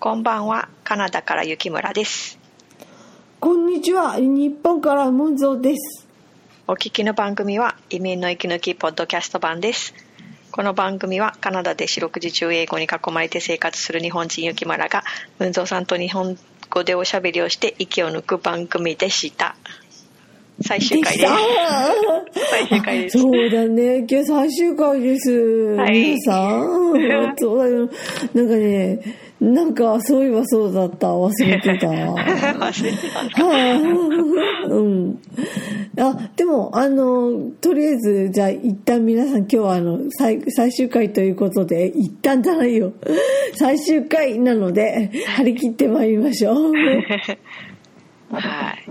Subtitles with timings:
[0.00, 2.38] こんばんは、カナダから雪村です。
[3.40, 6.06] こんにちは、日本からムンゾーです。
[6.68, 9.92] お聞きの番組は移民の息抜きポッドキャスト版です。
[10.52, 15.02] この番組はカナダで四六時中英語に囲まれて生活する日本人雪村が
[15.40, 16.38] 文蔵さんと日本
[16.70, 19.56] 語でおしゃべりをして息を抜く番組でした。
[20.60, 21.32] 最終回です。
[22.50, 23.18] 最終回です。
[23.18, 25.30] そうだね、今日最終回です。
[25.76, 27.88] はい皆さん、そうだよ。
[28.34, 29.00] なんかね、
[29.40, 31.86] なんかそういえばそうだった、忘れてた。
[31.86, 32.96] 忘れて
[33.34, 33.80] たはい
[34.68, 35.18] うん。
[35.96, 42.92] あ、でも、あの、とりあえず、じゃあ、一旦皆さん、今日は、あの、最、最終回ということで、一旦じゃないよ。
[43.54, 46.72] 最終回なので、張り切ってまいりましょう。
[48.34, 48.87] はい。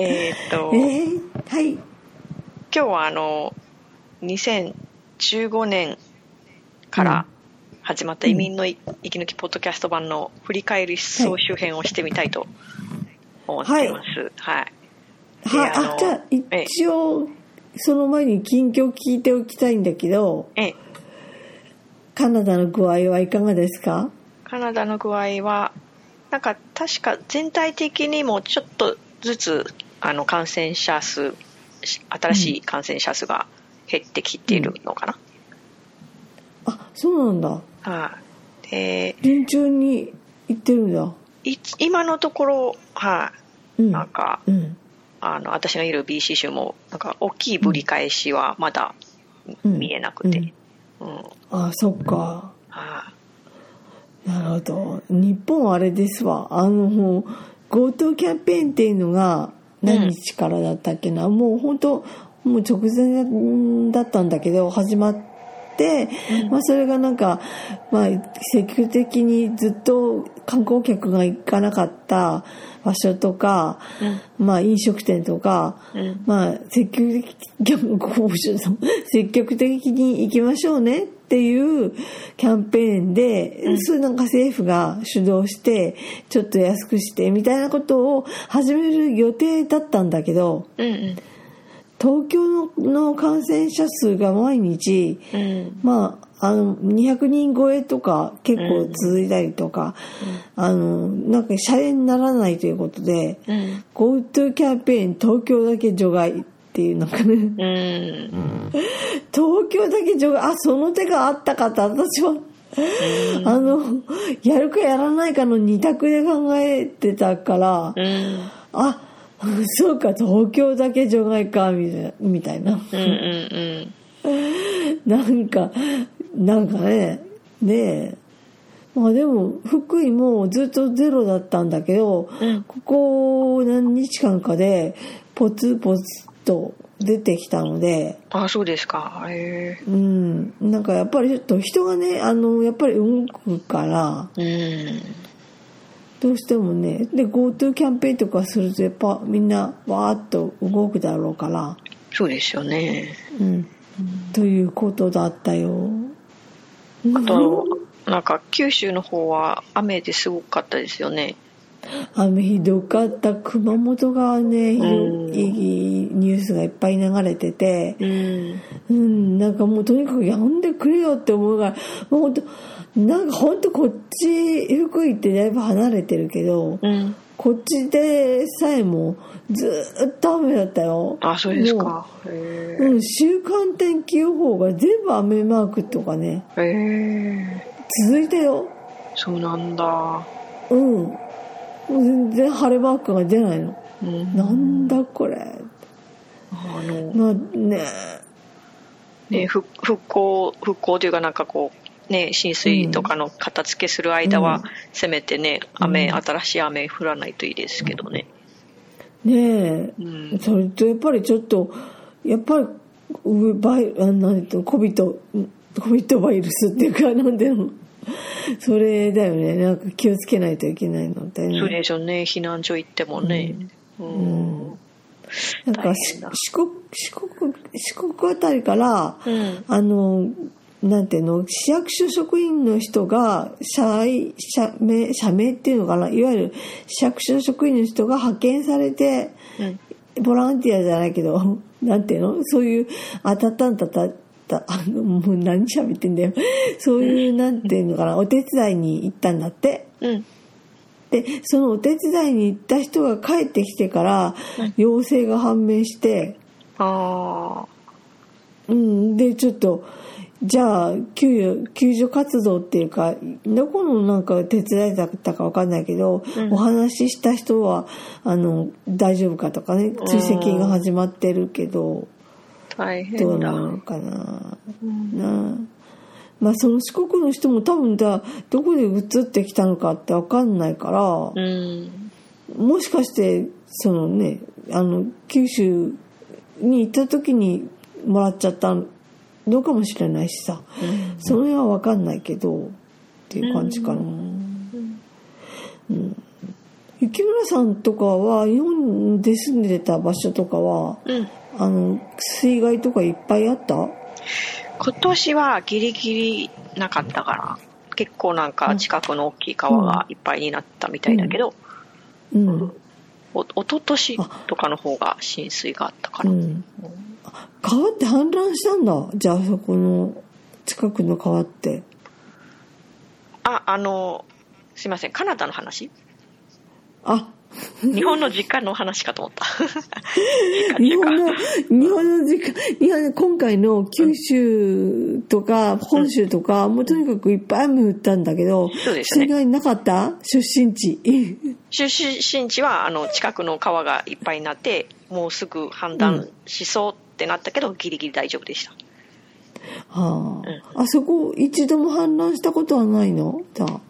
[0.00, 1.72] えーっと、えー、はい。
[1.72, 1.82] 今
[2.70, 3.52] 日はあの
[4.22, 5.98] 2015年
[6.88, 7.26] から
[7.82, 12.46] 始まった移民のい息抜きポッドキャスト版の振り返り総集編をしてみたいと
[13.48, 14.30] 思っています。
[14.36, 14.72] はい。
[15.44, 17.28] はい、であのあ、じゃあ、一応、
[17.74, 20.74] その前に近況聞いておきたいんだけど、ええ、
[22.14, 24.10] カナダの具合はいかがですか？
[24.44, 25.72] カナダの具合は、
[26.30, 31.34] なんか確か全体的にもちょっとずつあの感染者数、
[31.82, 33.46] し新しい感染者数が
[33.86, 35.18] 減ってきているのかな。
[36.66, 37.60] あ、そうなんだ。
[37.82, 38.18] は
[38.64, 38.70] い。
[38.70, 40.12] で、順調に
[40.48, 41.12] 行ってるんだ。
[41.44, 43.32] い今のところ、は
[43.78, 43.92] い、うん。
[43.92, 44.76] なんか、うん。
[45.20, 48.94] あの私のいる BC 州もなんか大きいぶり返しはまだ
[49.64, 50.52] うん見えなくて、
[51.00, 52.52] うんあ、そっか。
[52.68, 53.12] は
[54.26, 55.02] なるほど。
[55.08, 56.48] 日本はあれですわ。
[56.50, 57.24] あの、もう、
[57.70, 61.28] GoTo キャンペーンっていうのが何日からだったっけな。
[61.28, 62.04] もう本当
[62.44, 65.16] もう直前だったんだけど、始まっ
[65.76, 66.08] て、
[66.50, 67.40] まあそれがなんか、
[67.90, 68.08] まあ
[68.52, 72.44] 積極的にずっと観光客が行かなかった
[72.84, 73.78] 場所とか、
[74.38, 76.22] まあ飲食店とか、うん。
[76.26, 77.36] まあ積極的、
[79.06, 81.92] 積極的に行きましょうねっていう
[82.36, 85.96] キャンペーンで、それなんか政府が主導して、
[86.28, 91.16] ちょっと安くしてみたいなことを始める予定だったんだけど、い、うん。
[92.00, 95.40] 東京のの感染者数が毎日、うん。
[95.40, 99.94] うんまあ、あの、200人超えとか結構続いたりとか、
[100.56, 103.84] あの、なんかシャレにならないということで、うん。
[103.94, 106.44] GoTo キャンペーン東京だけ除外
[106.78, 107.34] っていうのかね。
[107.34, 108.70] うん
[109.34, 112.34] 東京だけ除外、あ、その手があったかって私は、
[113.44, 113.80] あの、
[114.44, 119.00] やるかやらないかの二択で考えてたから、うんあ、
[119.78, 122.12] そうか、東京だけ除外か、みたいな。
[122.20, 122.74] みたいな。
[122.74, 123.04] うんう
[123.84, 123.94] ん
[125.06, 125.72] なんか、
[126.36, 127.20] なんかね、
[127.60, 128.14] ねえ。
[128.94, 134.94] まあでも、福井もずっとゼロだったんだけど、うんここ何日間かで、
[135.34, 139.26] ポツポツと出てきたので、あそうですか。
[139.28, 145.00] へうん、なんかやっぱりちょっと人がね、あの、やっぱり動くから、え
[146.22, 146.30] うん。
[146.30, 151.76] どうしてもね、で、GoTo キャンペーンとかすると、やっぱみんなわーっと動くだろうから、
[152.10, 153.14] そうですよね。
[153.38, 153.68] うん、
[154.32, 155.90] ということだったよ。
[157.14, 157.66] あと
[158.06, 161.36] なんか九州の方は雨ですごかったですよね
[162.14, 171.76] 雨ひどかった熊本がね、ひどうんいニュースがいっぱい流れてて、うんうん、なんかもうとにかくやんでくれよって思うから、
[172.10, 172.42] もう本当
[173.00, 179.16] なんか本当こっち、福井ってだいぶ離れてるけど、うんこっちでさえも
[179.48, 181.18] ずーっと雨だったよ。
[181.20, 182.84] あそうですもかへう。
[182.84, 187.66] うん、週間天気予報が全部雨マークとかね、えへえ
[188.08, 188.68] 続いたよ。
[189.14, 190.26] そうなんだ
[190.70, 191.27] うん。
[191.88, 193.82] もう全然晴れマークが出ないの。
[194.02, 194.36] うん。
[194.36, 195.36] なんだこれ。
[196.50, 197.82] あのまあね、
[199.30, 201.72] ね、復復興復興というかなんかこ
[202.08, 204.62] うね浸水とかの片付けする間は、うん。
[204.92, 208.26] せめてね雨、新しい雨降らないといいですけどね。
[209.24, 210.38] ねえ、うん。
[210.40, 211.70] それとやっぱりちょっと、
[212.24, 212.66] やっぱり、
[213.24, 215.18] うバイ、あなんていうの、コビット、
[215.80, 217.70] コビットバイルスっていうか、なんていうの、
[218.60, 219.56] それだよね。
[219.56, 221.58] なんか気をつけないといけないのでね。
[221.58, 223.54] そうでしょうね避難所行ってもね、
[223.98, 224.58] うん。
[225.66, 226.30] なんかし大変だ。
[226.32, 229.64] 四国、四国、四国あたりから、うん。
[229.66, 230.28] あの、
[230.82, 236.54] なんていうの、市役所職員の人が、社員、社名、社名っていうのかな、いわゆる
[236.86, 239.80] 市役所職員の人が派遣されて、うん。
[240.22, 242.36] ボランティアじゃないけど、 なんていうの？
[242.44, 242.86] そういう、
[243.22, 244.08] あたたんたた
[244.48, 246.32] っだ あのもう何喋ってんだよ。
[246.80, 248.16] そういうなんていうのかな。
[248.16, 249.86] お手伝いに行ったんだって。
[250.00, 250.24] うん。
[251.10, 254.34] でそのお手伝いに行った人が帰ってきてから
[254.76, 256.36] 陽性が判明して、
[256.76, 257.64] あ
[258.68, 259.84] うん、でちょっと
[260.42, 263.14] じゃあ救助救助活動っていうか
[263.46, 266.52] どこのなんか手伝いだったかわかんないけど、うん。
[266.52, 267.86] お話しした人は
[268.22, 269.92] あの大丈夫かとかね。
[270.06, 272.06] 追跡が始まってるけど
[272.78, 274.56] あ大どうなのかな。
[274.82, 275.18] うん。
[275.18, 275.78] なあ
[276.40, 282.10] まあその四国の人も多分だどこで移ってきたのかってわかんないから、うん
[282.56, 284.40] もしかしてそのね
[284.72, 285.92] あの九州
[286.60, 287.68] に行った時に
[288.06, 288.74] もらっちゃった
[289.46, 290.62] のかもしれないしさ、
[291.18, 292.68] その辺は分かんないけどっ
[293.28, 294.02] ていう感じかな、う
[295.92, 296.22] ん。
[297.00, 303.74] 雪村さんとかは日本で住んでた場所とかはうんあの水害とかいっぱいあった？
[304.78, 307.58] 今年はギリギリなかったから
[307.96, 311.52] 結構なんか近くの大きい川がいっぱいになったみたいだけど、
[312.32, 312.72] うん、
[313.34, 316.64] お一昨年とかの方が浸水があったから、うん、
[317.60, 319.08] 川って氾濫したんだ？
[319.14, 320.22] じゃあそこの
[320.64, 321.82] 近くの川って。
[323.42, 324.24] ああの
[324.76, 325.12] すいません。
[325.12, 325.90] カナダの話？
[327.02, 327.28] あ
[327.82, 329.44] 日本の実家の話かと思った。
[330.78, 339.44] 日本の、日本の時間、日本の今回の九州とか本州とか、もうとにかくいっぱい雨降ったんだけど、そうですね。
[339.44, 340.12] なかった？
[340.22, 340.98] 出身地。
[341.70, 348.72] 出身地はあの近くの川がいっぱいになってもうすぐ氾濫しそうってなったけど、ギリギリ大丈夫でした。
[349.90, 350.42] は
[350.74, 353.42] あ、あそこ一度も氾濫したことはないの？
[353.54, 353.80] じゃあ。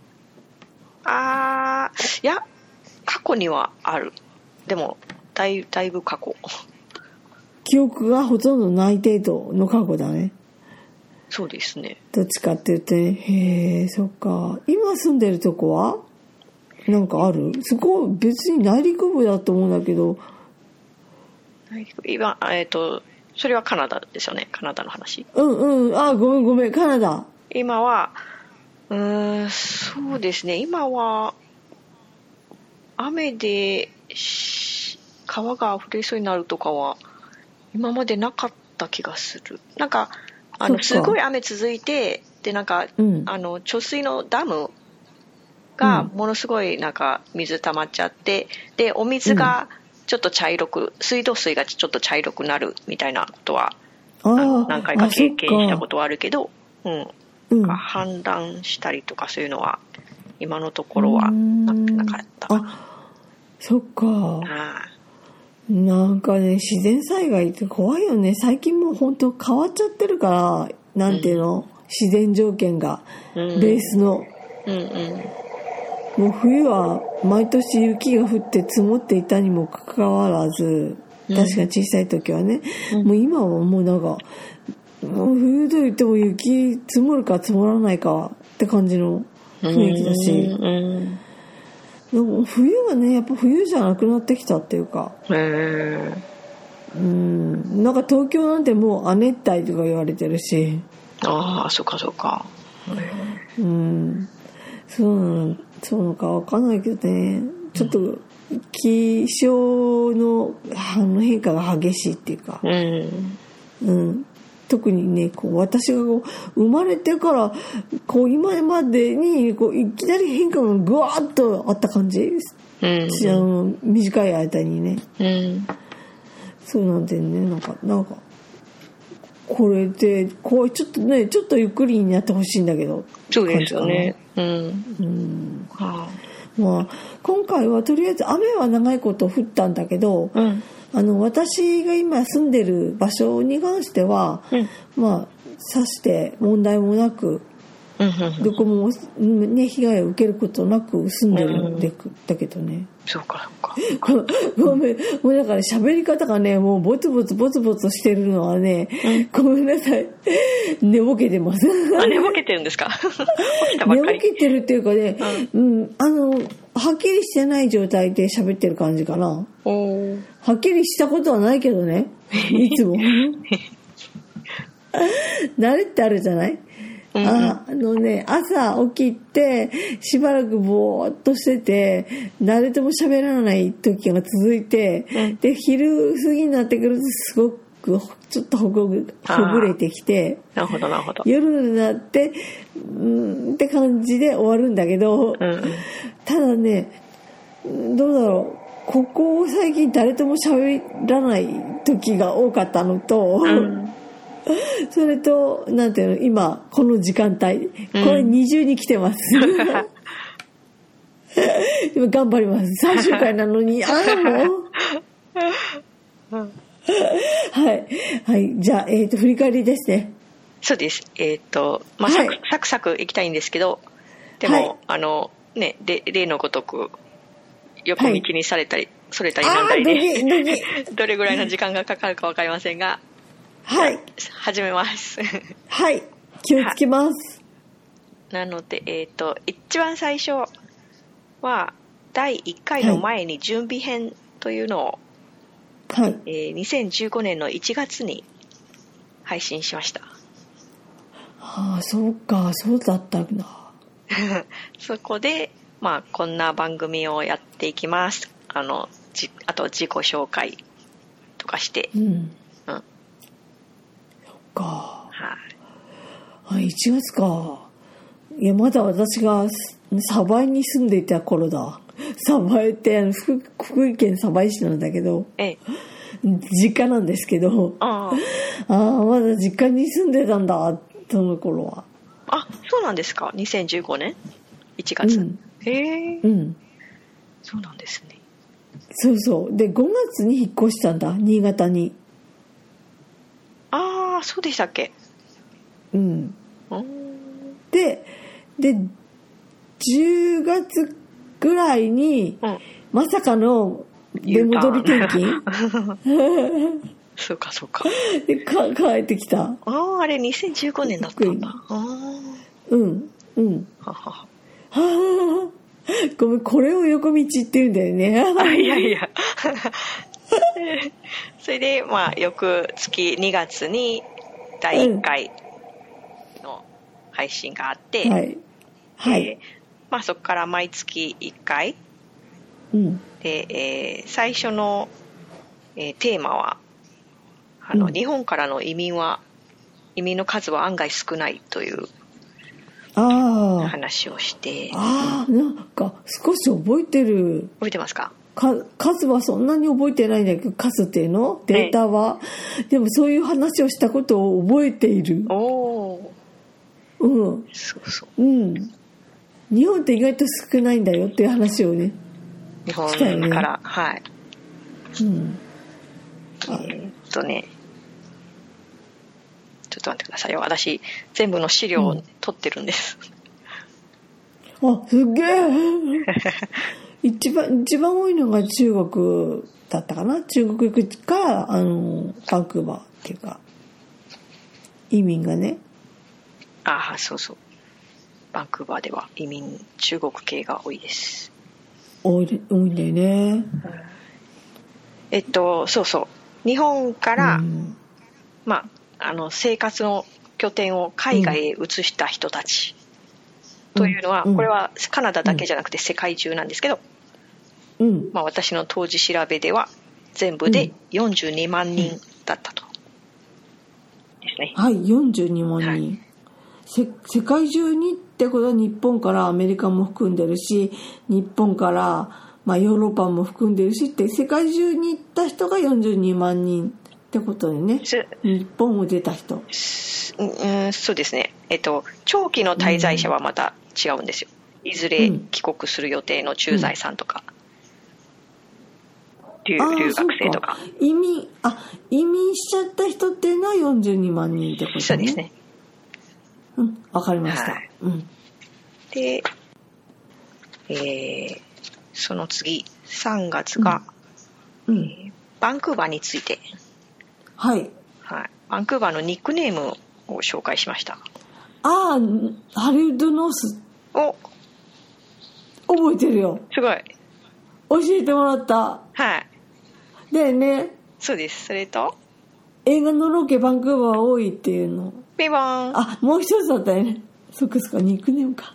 [1.10, 2.42] あーいや
[3.10, 4.12] 過去にはある。
[4.66, 4.98] でも
[5.32, 6.36] だいだいぶ過去。
[7.64, 10.30] 記憶がほとんどない程度の過去だね。
[11.30, 11.96] そうですね。
[12.12, 13.14] どっちかって言ってね。
[13.14, 14.60] へえ、そっか。
[14.66, 15.96] 今住んでるとこは
[16.86, 17.52] なんかある？
[17.62, 20.18] そこ別に内陸部だと思うんだけど、
[22.04, 23.02] 今えっ、と
[23.34, 24.48] それはカナダですよね。
[24.52, 25.24] カナダの話。
[25.34, 27.24] うんうん、あ、ごめんごめん、カナダ。
[27.48, 28.10] 今は
[28.90, 30.56] うーんそうですね。
[30.56, 31.32] 今は
[32.98, 36.96] 雨でし川が溢れそうになるとかは
[37.74, 39.60] 今までなかった気がする。
[39.76, 40.10] なんか
[40.58, 43.22] あのすごい雨続いてでなんか、うん。
[43.26, 44.70] あの貯水のダム
[45.76, 49.68] がものすごいなんか水溜まっちゃってでお水が
[50.06, 53.74] ちょっと茶色く、水道水がちょっと茶色くなるみたいなことは
[54.24, 56.50] 何回かあ経験したことはあるけど、
[56.84, 57.06] うん、
[57.50, 57.62] うん。
[57.62, 59.78] が氾濫したりとかそういうのは
[60.40, 62.48] 今のところはななかった。
[62.48, 62.87] かな。
[63.58, 64.40] あそっか。
[64.44, 64.98] あ
[65.68, 68.34] なんかね自然災害って怖いよね。
[68.34, 73.02] 最近もう本当変わっちゃってるからなんていうの、自然条件が、
[73.34, 73.60] うん。
[73.60, 74.22] ベースの。
[74.66, 74.74] うん
[76.16, 76.24] うん。
[76.24, 80.96] もう冬は毎年雪が降って積もっていたにもかかわらず
[81.28, 81.36] うん。
[81.36, 82.60] 確かに小さい時はね、
[82.94, 83.06] うん。
[83.06, 84.18] もう今はもうなんか
[85.02, 89.24] もう冬と言っても雪積もるか積もらないかって感じの
[89.62, 91.18] 雰囲気だし、うん
[92.12, 95.12] でも冬はねやっぱ冬じゃなくなってきたっていうか。
[95.30, 96.38] へえ
[96.96, 97.82] うん。
[97.82, 100.80] なんか東京なんてもう亜熱帯とか言われてるし。
[101.24, 102.46] ああそっかそっか。
[103.58, 104.28] うん。
[104.86, 107.42] そうなのそうなのかわかんないけどね。
[107.74, 108.18] ちょっと
[108.72, 112.60] 気象のあの変化が激しいっていうか。
[112.62, 113.38] う、ん。
[113.82, 114.26] うん、
[114.68, 116.22] 特にねこう私がこ
[116.56, 117.52] う生まれてから
[118.06, 122.20] こう今までにこういきなり変化がぐわーっとあった感じ、
[122.82, 123.08] うん。
[123.08, 124.98] あの短い間にね。
[125.18, 125.66] うん。
[126.64, 127.48] そうなんでね。
[127.48, 128.16] なんかなんか
[129.48, 134.14] これでこうちょっとねちょっとゆっくりになってほしいんだけどそうですよね。
[134.36, 134.84] うん。
[135.00, 135.68] うん。
[135.70, 136.08] は
[136.58, 136.88] まあ
[137.22, 144.68] 今回はとりあえず雨は長いこと降ったんだけど、あうんあの私が今住んでる場所に関しては、うん。
[144.96, 147.42] まあさして問題もなく
[148.42, 151.92] どこも、うんね、被害を受けることなく住んでるんで
[152.26, 152.86] だけどね。
[153.06, 154.24] そうかそうか
[154.56, 154.96] ごめん。
[155.22, 158.88] もうだから喋り方がね、もうボツボツボツボツしてるのはね、
[159.32, 160.06] ごめんなさい。
[160.80, 161.66] 寝ぼけてます。
[162.00, 162.88] あ寝ぼけてるんですか？
[163.88, 165.16] 寝ぼけてるっていうかね、
[165.52, 169.44] うん、あの、はっきりしてない状態で喋ってる感じかな。
[169.64, 172.06] はっきりしたことはないけどね。
[172.50, 172.94] いつも。
[175.58, 176.58] 慣れってあるじゃない、うん
[177.26, 179.70] ああのね、朝起きて、
[180.00, 185.36] しばらくぼーっとしてて、誰とも喋らない時が続いて、うん。
[185.36, 187.58] で、昼過ぎになってくるとすごく
[188.28, 191.22] ちょっとほぐほぐれてきてなるほどなるほど。
[191.24, 192.32] 夜になって
[192.76, 195.34] うんって感じで終わるんだけど、
[196.24, 196.90] ただね
[197.64, 198.58] どうだろう。
[198.90, 201.48] ここ最近誰とも喋らない
[201.84, 203.92] 時が多かったのと、うん
[204.90, 207.68] それとなんていうの今この時間帯。
[208.04, 209.18] これ二重に来てます、
[211.94, 212.74] 今頑張ります。
[212.76, 213.84] 最終回なのに。
[213.84, 214.44] ああも
[216.42, 216.50] う。
[217.52, 217.86] はい。
[218.24, 218.52] はい。
[218.56, 220.12] じゃあ、えー、と振り返りですね。
[220.60, 221.04] そうです。
[221.16, 222.40] えっ、とまあ、はい。
[222.50, 223.80] サクサクいきたいんですけど
[224.38, 224.74] でも、はい。
[224.86, 226.90] あのねで例のごとく
[227.84, 232.98] 横道にされたり、それたりなんだりキドでキどれぐらいの時間がかかるか分かりませんが
[233.68, 234.00] はい。
[234.32, 235.20] 始めます。
[235.68, 236.02] はい。
[236.42, 237.42] 気をつけます。
[238.30, 240.50] なのでえっ、と一番最初
[241.42, 241.74] は
[242.14, 244.98] 第1回の前に準備編というのを、
[245.90, 246.18] はい。
[246.24, 248.24] えー2015年の1月に
[249.22, 250.00] 配信しました。
[251.38, 252.50] ああそうか。
[252.54, 253.46] そうだったんだ。
[254.78, 255.50] そこで、
[255.82, 258.30] まあ、こんな番組をやっていきます。
[258.48, 260.56] あのじあと自己紹介
[261.36, 262.30] とかして、うん
[264.58, 265.08] か。
[265.12, 266.64] はい。
[266.64, 267.68] あ1月か。
[268.38, 269.46] いやまだ私が
[270.10, 271.80] 鯖江に住んでいた頃だ。
[272.26, 275.26] 鯖江ってあの福福井県鯖江市なんだけど。
[275.38, 275.58] ええ。
[276.50, 277.76] 実家なんですけど。
[277.80, 278.12] あ
[278.68, 278.74] あ。
[278.74, 280.78] あまだ実家に住んでたんだ
[281.10, 281.84] その頃は。
[282.26, 284.14] ああそうなんですか？2015年
[284.76, 285.38] ？1月、うん。
[285.60, 286.20] へえ。
[286.22, 286.56] うん。
[287.42, 288.18] そうなんですね。
[288.90, 289.56] そうそう。
[289.56, 291.92] で5月に引っ越したんだ新潟に
[294.18, 294.92] ああそうでしたっけ？
[295.94, 296.34] うん。
[297.70, 298.04] で
[298.58, 300.96] で10月
[301.40, 302.58] ぐらいにうん。
[302.92, 303.84] まさかの
[304.14, 305.42] 出戻り転勤？
[307.16, 307.84] そうかそうか。
[308.26, 309.42] でか帰ってきた。
[309.42, 311.54] あああれ2015年だったんだ。
[311.68, 311.84] あ
[312.70, 313.66] うんうん。
[313.84, 314.26] あはは。
[314.70, 315.48] ははあ
[316.18, 318.24] ごめんこれを横道って言うんだよね。
[318.38, 319.08] あいやいや
[321.38, 324.02] それでまあ翌月2月に
[324.60, 325.30] 第1回
[326.42, 326.64] の
[327.10, 328.38] 配信があって、はい。
[328.96, 329.38] はい、で
[329.90, 331.74] まあ、そこから毎月1回。
[332.74, 333.00] うん。
[333.22, 334.88] で、えー最初の、
[335.76, 336.56] えーテーマは
[337.66, 337.92] あの、うん。
[337.92, 339.20] 日本からの移民は
[339.96, 341.86] 移民の数は案外少ないという
[342.94, 344.70] 話をして。
[344.74, 347.48] ああなんか少し覚えてる。
[347.54, 348.12] 覚えてますかか？
[348.38, 351.42] 数はそんなに覚えてないんだけど数っていうの？
[351.46, 352.20] データは、
[352.68, 355.24] でもそういう話をしたことを覚えている。
[355.28, 356.12] おお
[357.00, 357.46] うん。
[357.52, 358.22] そうそう。
[358.22, 358.54] うん。
[359.50, 361.92] 日本って意外と少ないんだよっていう話をね
[362.66, 362.88] 日本
[363.30, 364.02] から、はい。
[365.00, 365.38] うん。
[366.48, 367.44] えーっとね。
[369.70, 370.40] ちょっと待ってくださいよ。
[370.40, 370.80] 私
[371.14, 372.98] 全部の資料を取ってるんです、
[374.62, 375.26] あすっげえ
[377.02, 380.22] 一番一番多いのが中国だったかな？
[380.22, 383.38] 中国行くかあのバンクーバーっていうか。
[384.90, 385.58] 移民がね。
[386.64, 387.36] ああそうそう。
[388.32, 391.30] バンクーバーでは移民中国系が多いです。
[392.02, 393.44] 多い多いんだよね。
[395.10, 396.08] えっとそうそ
[396.44, 396.48] う。
[396.48, 397.76] 日本から、うん。
[398.44, 398.64] ま
[398.98, 400.04] ああの生活の
[400.38, 402.74] 拠点を海外へ移した人たち、
[403.78, 404.36] というのは、うん。
[404.36, 406.78] これはカナダだけじゃなくて世界中なんですけど、
[407.78, 408.10] うん。
[408.12, 409.68] まあ、私の当時調べでは
[410.14, 412.64] 全部で42万人だったと、
[414.20, 414.52] ですね。
[414.56, 416.00] はい42万人、はい。
[416.66, 420.72] せ世界中にってことは日本からアメリカも含んでるし
[421.08, 422.10] 日本から、
[422.44, 427.80] まあ、ヨーロッパも含んでるしって世界中に行った人が42万人ってことでね。
[427.84, 428.06] す。
[428.22, 429.36] 日本を出た人。
[429.36, 430.28] うん
[430.66, 431.32] うんそうですね。
[431.48, 433.54] えっと長期の滞在者はまた
[433.84, 434.28] 違うんですよ。
[434.64, 437.22] いずれうん帰国する予定の駐在さんとか、
[439.44, 440.58] 留ああ留学生とか。
[440.80, 441.58] 移民あ
[441.90, 444.82] 移民しちゃった人っていうのは42万人ってことね。
[444.82, 445.32] そうですね。
[446.56, 447.70] うんわかりました、はい。
[447.82, 448.08] うん。
[448.90, 449.22] で、
[450.68, 451.40] えー
[451.98, 453.82] その次3月が、
[454.68, 455.12] うん。
[455.40, 456.38] バンクーバーについて、
[457.34, 457.70] はい。
[458.02, 459.74] はい、バンクーバーのニックネーム
[460.06, 460.98] を紹介しました。
[461.64, 461.98] あ
[462.54, 463.60] あハリウッドノース
[463.94, 464.14] お。
[465.66, 466.40] 覚えてるよ。
[466.52, 466.76] すごい。
[467.70, 468.80] 教えてもらった。
[468.92, 469.18] は
[470.10, 470.14] い。
[470.14, 470.74] でね。
[470.98, 471.46] そうです。
[471.46, 471.94] それと？
[472.64, 474.92] 映画のロケバンクーバー多いっていうの。
[475.16, 475.78] ピボーン。
[475.78, 477.02] あもう一つだったよね。
[477.30, 478.54] そっかそっかニックネームか。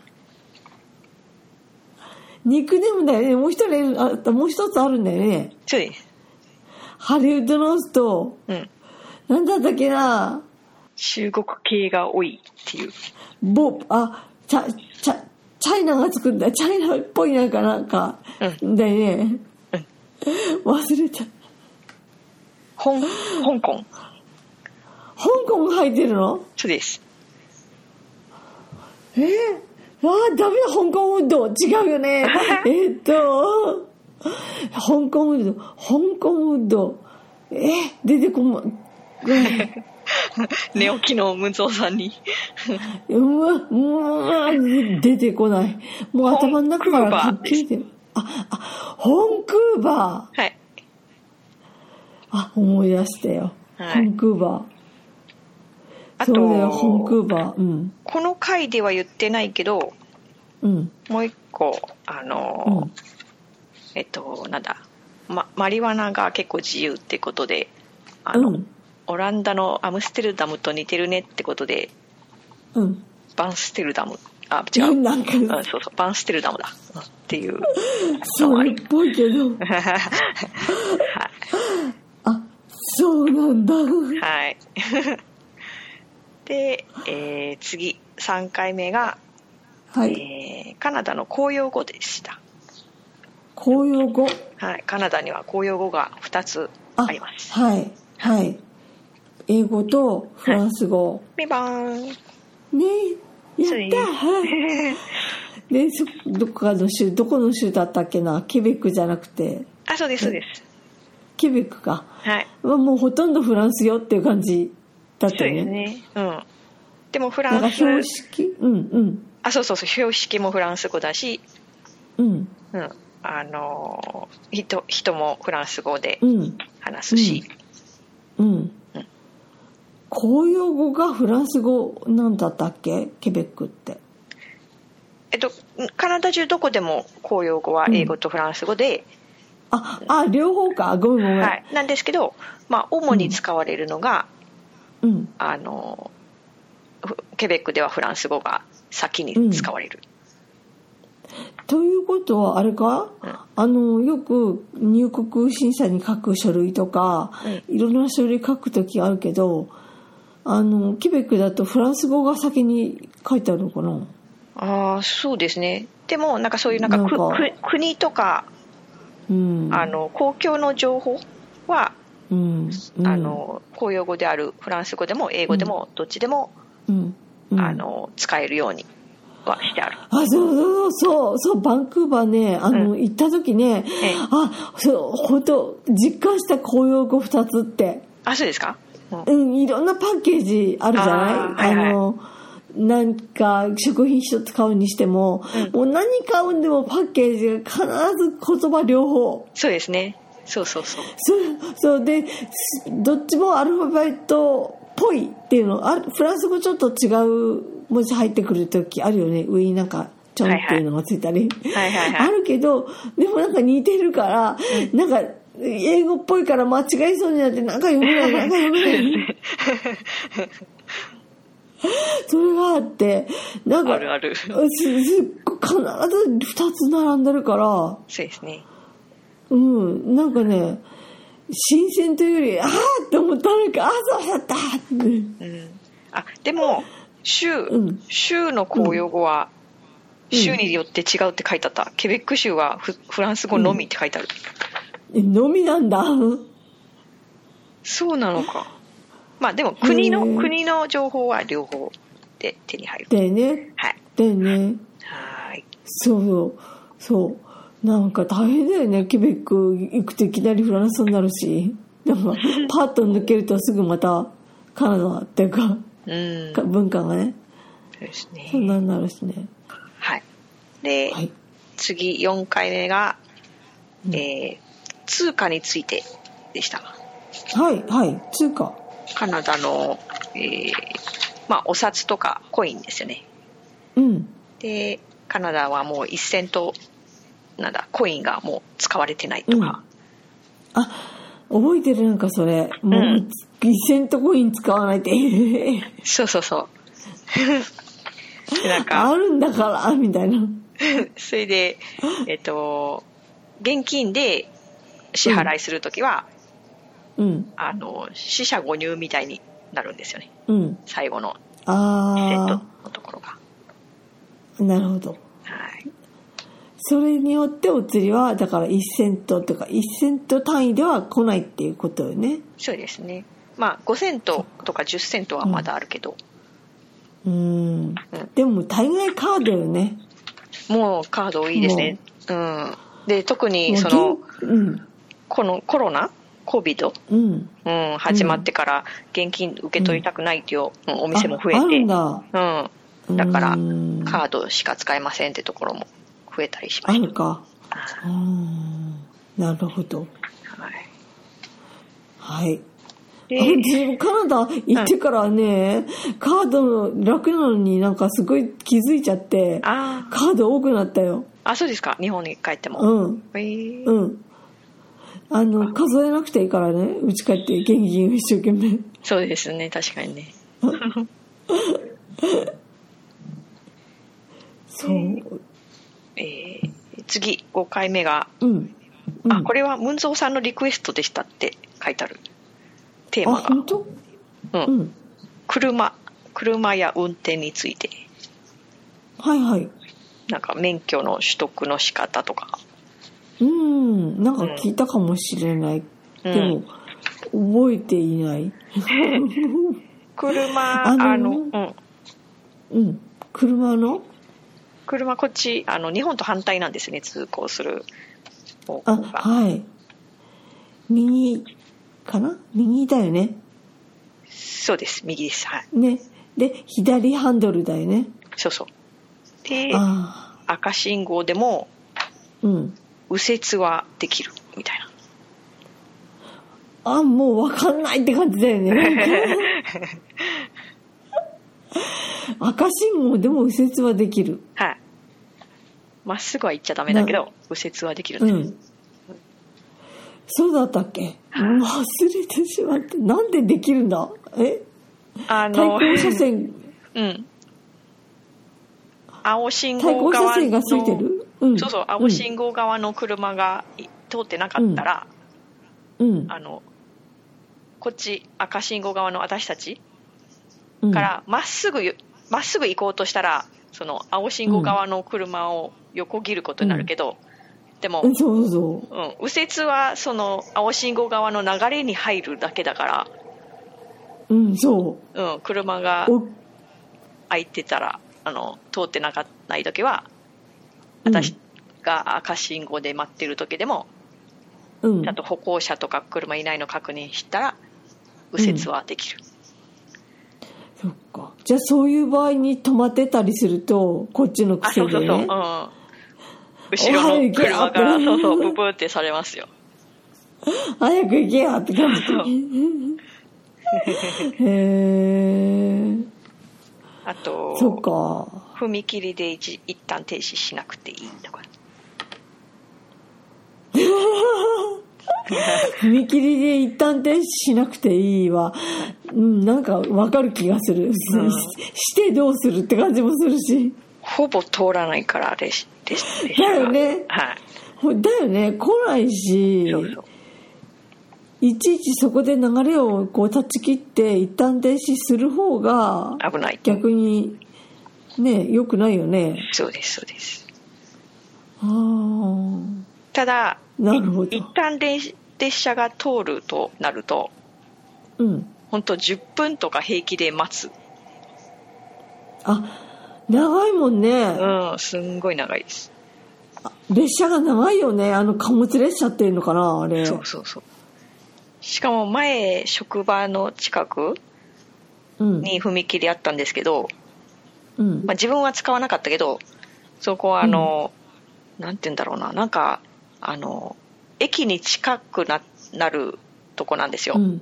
[2.45, 3.35] ニックネームだよね。
[3.35, 5.55] もう一人あもう一つあるんだよね。
[5.65, 6.07] そうです。
[6.97, 8.69] ハリウッドノースとうん。
[9.27, 10.41] なんだったっけな。
[10.95, 12.91] 中国系が多いっていう。
[13.41, 14.65] ボあチャ
[15.03, 15.21] チャ
[15.59, 19.35] チャイナが作ったチャイナっぽいなんかなんか、うだよね、
[20.63, 21.25] 忘れた。
[22.77, 22.91] 香
[23.43, 23.83] 香港。
[25.15, 26.39] 香港が入ってるの？
[26.55, 27.01] そうです。
[29.17, 29.21] え？
[29.21, 29.25] ー、
[30.07, 30.67] ああダメだ。
[30.67, 31.47] 香港運動。
[31.47, 31.53] 違
[31.87, 32.27] うよね。
[32.65, 33.85] えっと。
[34.71, 35.53] 香港運動。
[35.53, 35.65] 香
[36.19, 36.95] 港運動。
[37.51, 37.57] え？
[37.57, 37.71] ー、
[38.05, 38.73] 出てこま、うん
[40.73, 42.11] 寝起きのムンゾーさんに。
[43.09, 44.51] うわ、うわ、
[45.01, 45.79] 出てこない。
[46.11, 47.85] もう頭の中からはっきり出る。
[48.13, 50.41] あ、あ、ホンクーバー。
[50.41, 50.57] はい。
[52.31, 53.51] あ、思い出したよ。
[53.77, 54.65] はいホンクーバ
[56.19, 56.25] あー。
[56.25, 57.55] そうだよ、と、ホンクーバー。
[57.55, 57.93] うん。
[58.03, 59.93] この回では言ってないけど、
[60.61, 60.91] うん。
[61.09, 62.91] もう一個、あの、うん
[63.95, 64.77] えっと、なんだ、
[65.27, 67.67] ま、マリワナが結構自由ってことで、
[68.23, 68.67] あの、うん。
[69.07, 71.89] オランダのアムステルダムと似てるねってことで、
[72.73, 73.03] うん。
[73.35, 74.19] バンステルダム、
[74.49, 74.95] あ、違う。
[75.01, 76.69] なんか、あそうそう、バンステルダムだ。
[76.99, 77.59] っていう。
[78.37, 79.49] それっぽいけど。
[79.57, 79.91] はい。
[82.25, 82.41] あ、
[82.97, 83.73] そうなんだ。
[83.75, 84.57] はい。
[86.45, 89.17] で、えー次、3回目が、
[89.91, 90.13] はい。
[90.13, 92.39] えーカナダの公用語でした。
[93.55, 94.27] 公用語。
[94.57, 94.83] はい。
[94.85, 97.53] カナダには公用語が2つあります。
[97.53, 97.91] はい。
[98.17, 98.59] はい。
[99.47, 101.21] 英語とフランス語。
[101.35, 102.15] ビバー
[102.73, 102.77] ン。
[102.77, 102.85] ね
[103.57, 103.75] やった
[105.73, 108.43] で、そ、どこかの州、どこの州だったっけな？
[108.47, 110.63] ケベックじゃなくて、あ、そうです、そうです。
[111.37, 112.05] ケベックか。
[112.07, 112.47] はい。
[112.63, 114.71] まあもうほとんどフランスよっていう感じ
[115.19, 115.65] だったよね。
[115.65, 116.03] ですね。
[116.15, 116.43] うん。
[117.11, 118.55] でもフランス、標識？
[118.59, 119.25] うんうん。
[119.43, 121.39] あ、そうそうそう、標識もフランス語だし、
[122.17, 122.47] うん。
[122.73, 122.89] うん。
[123.23, 126.57] あのー人、人もフランス語でうん。
[126.79, 127.43] 話すし、
[128.37, 128.71] うんうん。
[130.13, 133.07] 公用語がフランス語なんだったっけ？
[133.19, 133.97] ケベックって。
[135.31, 135.51] えっと、
[135.97, 139.03] カナダ中どこでも公用語は英語とフランス語で、
[139.71, 140.95] あ、あ、両方か。
[140.97, 141.39] ごめんごめん。
[141.39, 141.63] はい。
[141.73, 142.35] なんですけど、
[142.69, 144.27] まあ、主に使われるのが、
[145.01, 145.27] うん。
[145.39, 146.11] あの、
[147.03, 148.61] ふケベックではフランス語が
[148.91, 149.99] 先に使われる。
[151.65, 157.31] ということは、あれか、うんあの、よく入国審査に書く書類とか、
[157.67, 159.69] いろんな書類書くときあるけど、
[160.45, 164.01] あの、ケベックだとフランス語が先に書いてあるのかな？
[164.55, 165.87] ああ、そうですね。
[166.07, 166.99] でも、なんかそういうなんか
[167.61, 168.45] 国とか、
[169.29, 169.69] うん。
[169.71, 171.19] あの、公共の情報
[171.67, 171.93] は、
[172.29, 172.69] うん。
[172.97, 176.51] うんあ、の、公用語であるフランス語でも英語でもどっちでも、
[176.89, 177.15] うん。
[177.51, 178.85] うんあ、の、使えるように
[179.45, 179.97] はしてある。
[180.09, 188.01] あ、そうそうそう、そう、バンクーバーね、あの、う行った時ね、ええあ、そう、本当実感した公用語二つって。
[188.25, 188.77] あ、そうですか、
[189.25, 191.15] うんうん、いろんなパッケージあるじゃない？
[191.15, 192.19] あ,、はいはいの、
[192.75, 199.47] なんか食品一つ買うにしても、うんもう何買うんでもパッケージが必ず言葉両方。
[199.53, 200.17] そうですね。
[200.45, 201.05] そうそうそう。
[201.17, 201.39] そう、
[201.75, 207.07] そうで、すどっちもアルファベットっぽいっていうの、あフランス語ちょっと違
[207.59, 209.45] う文字入ってくる時あるよね。
[209.47, 211.47] 上になんか、ちょんっていうのがついたり。
[211.73, 214.57] はいはいはいあるけど、でもなんか似てるから、
[214.93, 215.21] なんか、
[215.59, 219.37] 英語っぽいから間違いそうになって、なんか読めない、なんか読めない。
[222.27, 223.27] それがあって、
[223.65, 224.35] なんか、あるある。
[224.35, 224.53] すすっ
[225.43, 225.83] ごい必ず
[226.39, 228.63] 二つ並んでるから、そうですね。
[229.49, 230.79] うん、なんかね、
[231.51, 232.69] 新鮮というより、ああ
[233.05, 234.59] って思ったのか、ああ、そうだったっ
[234.97, 235.05] て。
[235.05, 235.69] うん。
[236.11, 236.83] あ、でも、
[237.23, 239.63] 州、うん州の公用語は、うん
[240.35, 241.91] 州によって違うって書いてあった。
[241.95, 244.27] ケベック州はフフランス語のみって書いてある。
[244.31, 244.72] え
[245.21, 246.03] のみなんだ。
[247.83, 248.67] そうなのか。
[249.39, 251.91] まあでも国の、へー国の情報は両方
[252.39, 253.07] で手に入る。
[253.09, 253.73] だよね。
[253.75, 253.95] はい。
[254.15, 254.75] だよね。
[255.03, 255.65] はーい。
[255.85, 256.59] そう
[256.97, 257.37] そ
[257.83, 257.85] う。
[257.85, 259.05] なんか大変だよね。
[259.05, 261.75] ケベック行くといきなりフランスになるし。
[262.05, 262.33] なんか、
[262.69, 264.27] パッと抜けるとすぐまた
[264.73, 266.53] カナダっていうか、うん。
[266.53, 267.33] か文化がね、
[267.91, 268.47] そうですね。
[268.51, 269.47] そんなになるしね。
[269.99, 270.23] はい。
[270.81, 271.31] で、はい。
[271.75, 273.17] 次4回目が、
[274.05, 274.72] うんえー
[275.05, 276.03] 通貨について
[276.53, 276.79] でした。
[276.79, 278.21] はい、はい。
[278.31, 278.73] 通貨。
[279.15, 279.99] カナダの、
[280.35, 280.73] えー
[281.47, 283.23] まあ、お札とかコインですよね。
[283.95, 284.27] うん。
[284.59, 286.73] で、カナダはもう1セント、
[287.57, 289.83] なんだ、コインがもう使われてないとか。
[290.73, 290.89] あ、
[291.49, 292.69] 覚えてるなんかそれ。
[292.81, 293.29] もう、うん
[293.65, 295.11] 一セントコイン使わないって。
[296.03, 296.67] そうそうそう。
[298.61, 300.47] でなんか、あるんだから、みたいな。
[301.15, 301.77] それで、
[302.27, 303.03] えっと、
[303.61, 304.49] 現金で
[305.13, 306.25] 支払いするときは、
[307.17, 307.51] うん。
[307.55, 310.31] あの死者誤入みたいになるんですよね。
[310.47, 310.77] うん。
[310.85, 313.37] 最後のセットあのところが。
[314.59, 315.11] あなるほど。
[315.11, 315.89] はい。
[316.77, 322.39] それによってお釣りはだから1セントとか1セント単位では来ないっていうことよね。
[322.57, 323.25] そうですね。
[323.57, 326.15] まあ5セントとか10セントはまだあるけど、
[327.25, 327.95] うん。
[328.35, 329.97] でも大概カードよね。
[330.69, 331.97] もうカード多いですね。
[332.27, 332.33] う。
[332.33, 332.75] ん。
[333.07, 334.87] で特にその現うん
[335.33, 336.11] このコロナ
[336.45, 337.49] ？COVID、うん。
[337.65, 340.99] うん、始まってから現金受け取りたくないっていう、うん。
[341.01, 342.23] お店も増えああるてんだ。
[343.07, 344.05] うん、だからうん。
[344.05, 345.87] カードしか使えませんってところも
[346.37, 347.41] 増えたりしまあしるか。
[348.05, 348.93] うん。
[349.35, 350.05] なるほど。
[350.55, 350.73] た、はい、
[352.19, 352.61] はい。
[353.27, 355.87] で私もカナダ行ってからね、
[356.19, 361.25] カード楽なのになんかすごい気づいちゃってカード多くなったよ。
[361.43, 361.97] あそうですか。
[361.99, 363.23] 日本に帰っても、うん。
[363.33, 363.83] えー。
[363.85, 364.25] うん
[365.29, 366.83] あの数えなくていいからね。
[367.01, 368.79] うち帰って現金を一生懸命。
[369.03, 369.69] そうですね。
[369.69, 370.33] 確かにね。
[374.67, 375.41] そう。
[376.15, 376.73] えー
[377.07, 378.75] 次5回目が、うん、
[379.23, 382.19] うん、あこれはムンゾーさんのリクエストでしたって書いてある。
[383.11, 383.47] テーあマが。
[383.49, 383.85] 本当？
[384.53, 384.63] うん。
[384.63, 384.93] うん。
[385.47, 385.93] 車
[386.33, 387.89] 車や運転について。
[389.19, 389.69] はいはい。
[390.29, 392.57] なんか免許の取得の仕方とか
[393.39, 394.23] うん。
[394.23, 395.83] なんか聞いたかもしれない、
[396.23, 396.33] うん。
[396.33, 396.63] でも
[397.31, 398.51] 覚えていない。
[400.15, 401.75] 車あのうん、
[402.71, 402.99] うん。
[403.31, 404.01] 車の？
[404.85, 407.85] 車こっちあの日本と反対なんですね通行する
[408.67, 409.63] 方向あがはい。
[410.89, 411.43] 右
[412.05, 412.37] かな？
[412.53, 413.35] 右だよね。
[414.27, 415.47] そうです右です。
[415.47, 415.77] はい。
[415.77, 415.99] ね。
[416.37, 418.07] で左ハンドルだよね。
[418.35, 418.67] そうそう。
[419.47, 422.09] であ赤信号でもあ
[422.43, 422.77] うん
[423.13, 424.89] 右折はできるみたいな。
[426.85, 429.99] あもう分かんないって感じだよね。
[432.39, 434.41] 赤信号でも右折はできる。
[434.55, 434.77] はい。
[436.05, 438.25] まっすぐは行っちゃダメだけど右折はできるう。
[438.25, 438.55] ん。
[440.27, 441.15] そうだったっけ？
[441.33, 444.09] 忘れてしまってなんでできるんだ？
[444.37, 444.61] え？
[445.27, 446.53] あの対向車線。
[446.95, 447.25] うん。
[449.23, 451.22] 青信対向車号側線がついてのる？
[451.43, 451.59] うん。
[451.59, 455.07] そうそう青信号側の車がい通ってなかったら、
[455.99, 456.25] うん。
[456.31, 456.63] あの
[457.79, 459.81] こっち赤信号側の私たち
[460.81, 460.91] うん。
[460.91, 461.95] からまっすぐゆ
[462.29, 467.17] まっすぐ行こうとしたらその青信号側の車を横切ることになるけど、
[467.81, 473.07] でも、うんそうそうん、右折はその青信号側の流れに入るだけだから、
[474.29, 475.21] ううんそう。
[475.21, 476.07] ん、車が
[477.29, 480.12] 空いてたらあの通ってなかった時はうん
[481.03, 481.35] 私
[481.81, 483.85] が赤信号で待ってる時でも、
[484.81, 485.03] うん。
[485.03, 487.55] ちゃんと歩行者とか車いないの確認したら
[488.31, 489.19] 右折はできる、
[490.81, 491.31] そっか。
[491.43, 495.37] じゃあそういう場合に止まってたりするとこっちのあそうそうそう、うん、後
[496.91, 499.47] ろの車からそうそうブブーってされますよ。
[500.79, 502.01] 早く行けやって感じ。
[504.43, 505.97] へえ
[507.05, 511.41] あとそっか踏切で一一旦停止しなくていいとか。
[515.81, 518.53] 踏切で一旦停止しなくていいわ
[519.13, 520.97] うんなんかわかる気がする、し
[521.73, 523.73] してどうするって感じもするし。
[524.01, 526.03] ほぼ通らないからあれしでし
[526.37, 527.05] だよね。
[527.07, 527.37] はい。
[527.77, 528.53] ほだよね。
[528.53, 530.03] 来ないしそうそう。
[531.41, 536.59] いちいちそこで流れをこう断ち切って一旦停止する方が危ない。
[536.63, 537.37] 逆に
[538.17, 539.49] ね良くないよね。
[539.51, 540.47] そうですそうです。
[541.61, 542.59] ああ
[543.13, 544.35] ただなるほど。
[544.35, 544.99] 一旦電
[545.39, 547.31] 列車が通るとなると
[548.17, 548.45] うん。
[548.71, 550.71] 本当10分とか平気で待つ。
[552.43, 552.79] あ
[553.29, 555.91] 長いもんね、うんすんごい長いです。
[556.89, 558.13] 列車が長いよね。
[558.13, 560.05] あの貨物列車っていうのかなあれ。
[560.05, 560.63] そうそうそう。
[561.61, 564.15] しかも前職場の近く
[565.19, 565.41] うん。
[565.41, 566.89] に踏切あったんですけど、
[567.77, 568.05] うん。
[568.05, 569.39] まあ、自分は使わなかったけど
[569.99, 570.91] そこはあの、
[571.59, 572.33] なんて言うんだろうな。
[572.33, 572.81] なんか
[573.21, 573.75] あの
[574.19, 575.41] 駅に近くな
[575.73, 576.19] なる
[576.55, 577.41] とこなんですよ、うん。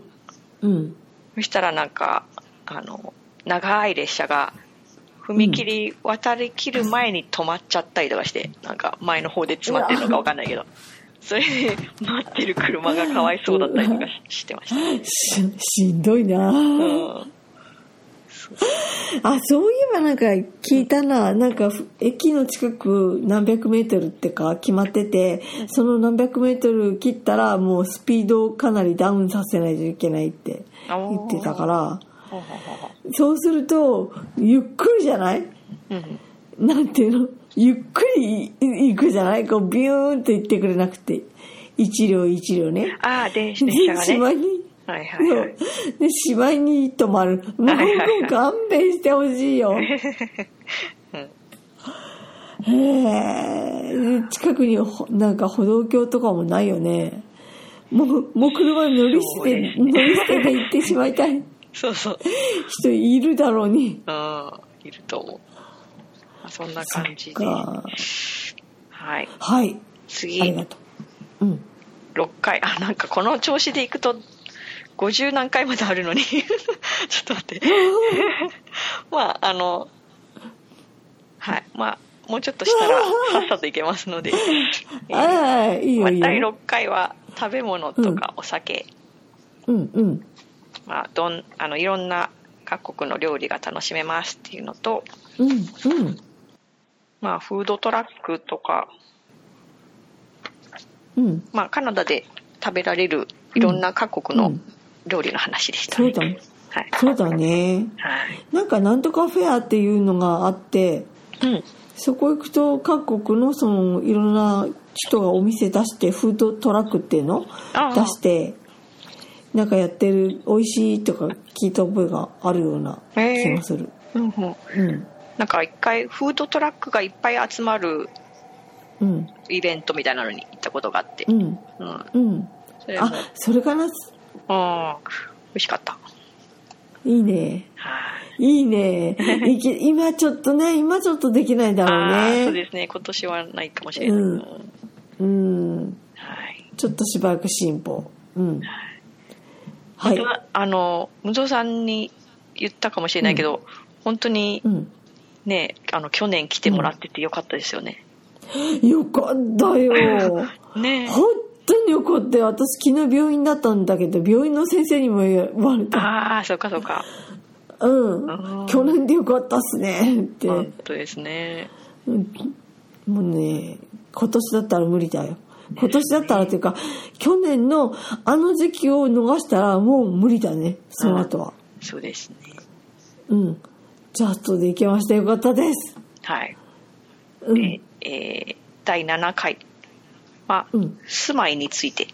[0.62, 0.96] うん。
[1.36, 2.24] そしたらなんか
[2.66, 3.14] あの
[3.46, 4.54] 長い列車が
[5.24, 10.66] 踏切渡りきる前に止まっちゃったりとかして、なんか前の方で詰まってるのか分かんないけど。
[11.22, 17.28] それで待ってる車がかわいそうだったりとかししてました、し しんどいな、うん、そ
[19.24, 20.26] あそういえばなんか
[20.62, 21.34] 聞いたな。
[21.34, 32.00] なんかふ駅の近く何百メートルってか決まっててその何百メートル切ったらもうスピードをかなりダウンさせないといけないって言ってたから。
[33.14, 35.40] そうするとゆっくりじゃない？
[35.42, 35.46] う
[36.60, 36.66] うん。
[36.68, 37.28] なんていうの？
[37.58, 39.46] ゆっくり行くじゃない？
[39.46, 41.22] こうビューンって行ってくれなくて。
[41.78, 42.96] 一両一両ね。
[43.02, 44.38] ああ電車がね
[44.88, 45.56] はいはいはい。
[46.00, 47.44] でしまいに止まる。
[47.58, 47.98] もうはいはい。
[47.98, 49.78] はい勘弁してほしいよ。
[52.64, 54.24] へえ。
[54.30, 57.24] 近くにほなんか歩道橋とかもないよね。
[57.92, 59.76] もうもう車乗り捨てね。
[59.78, 61.44] 乗り捨てで行ってしまいたい。
[61.74, 62.20] そうそう。
[62.82, 64.02] 人いるだろうに。
[64.06, 64.52] うん。
[64.84, 65.40] いると思う。
[66.44, 67.46] まあそんな感じで。
[67.46, 67.92] はい。
[68.90, 69.28] はい。
[69.40, 70.78] あり次がと
[71.42, 71.46] う。
[71.46, 71.62] うん。
[72.14, 72.62] 6回。
[72.62, 74.16] あなんかこの調子でいくと
[75.02, 76.22] 50何回まであるのに。
[76.30, 77.62] ちょっと待って。
[79.10, 79.90] まああの
[81.40, 81.64] はい。
[81.74, 81.98] まあ
[82.30, 83.02] もうちょっとしたら
[83.34, 84.36] さっさといけますので、いい
[85.90, 86.04] いいよ。
[86.20, 88.86] 第6回は食べ物とかお酒、
[89.66, 90.26] うんうん。
[90.86, 92.30] まあ、どんあのいろんな
[92.64, 95.04] 各国の料理が楽しめますっていうのと、
[95.40, 96.18] うんうん。
[97.22, 98.88] まあ、フードトラックとか、
[101.18, 101.44] うん。
[101.54, 102.26] まあ、カナダで
[102.64, 104.64] 食べられるいろんな各国のうん
[105.08, 106.14] 料理の話でしたね。
[106.14, 106.90] そうだねはい。
[107.00, 108.56] そうだねはい。
[108.56, 111.06] なんかなんとかフェアっていうのがあって
[111.42, 111.64] うん。
[111.96, 117.46] そこ行くと各国のそのいろんな人がお店出してフードトラックっていうの？
[117.94, 118.56] 出して
[119.54, 124.56] なんかやってる美味しいとか聞いた覚えがあるような気がする、うんうん。
[124.76, 128.10] うんなんか一回フードトラックがいっぱい集まる
[129.00, 131.26] うんイベントみたいなのに行ったことがあって。
[131.28, 132.06] うんうん。
[132.14, 133.88] うんそあそれかな？
[134.50, 134.96] うん。
[135.04, 135.98] 美味しかった。
[137.06, 137.66] いいね。
[137.76, 137.90] は
[138.40, 138.44] い。
[138.44, 139.18] いいね。
[139.82, 142.46] 今ちょっとね今ちょっとできないだろうね。
[142.46, 142.88] そうですね。
[142.88, 144.18] 今年はないかもしれない。
[144.18, 144.72] うん。
[145.20, 145.98] うん。
[146.16, 146.66] はい。
[146.78, 148.10] ちょっとしばらく進歩。
[148.36, 148.62] うん。
[149.98, 150.20] はい。
[150.54, 152.12] あの無造さんに
[152.56, 153.62] 言ったかもしれないけど、
[154.04, 154.92] 本当にうん。
[155.46, 158.04] ねあの去年来てもらっててよかったですよね。
[158.84, 160.48] よかったよ。
[160.78, 161.08] ね。
[161.08, 161.26] 本
[161.66, 166.00] 当によかったよ私昨日病院だったんだけど病院の先生にも言われた。
[166.00, 167.04] ああそうかそうか。
[167.80, 168.68] うん。
[168.68, 170.22] 去年でよかったっすね。
[170.22, 171.70] って、本当ですね。
[172.08, 172.32] うん。
[173.08, 173.78] もうね
[174.14, 175.38] 今年だったら無理だよ。
[175.78, 176.76] 今年だったらっていうか
[177.18, 177.96] 去年の
[178.26, 180.78] あの時期を逃したらもう無理だね。
[180.90, 181.54] その後は。
[181.82, 182.36] そうですね。
[183.30, 183.62] うん。
[184.14, 185.16] ジャストでいけました。
[185.16, 185.98] よかったです。
[186.24, 186.58] はい。
[187.42, 187.56] うん。
[187.56, 189.58] で、えー第7回
[190.52, 192.08] は、うん住まいについて。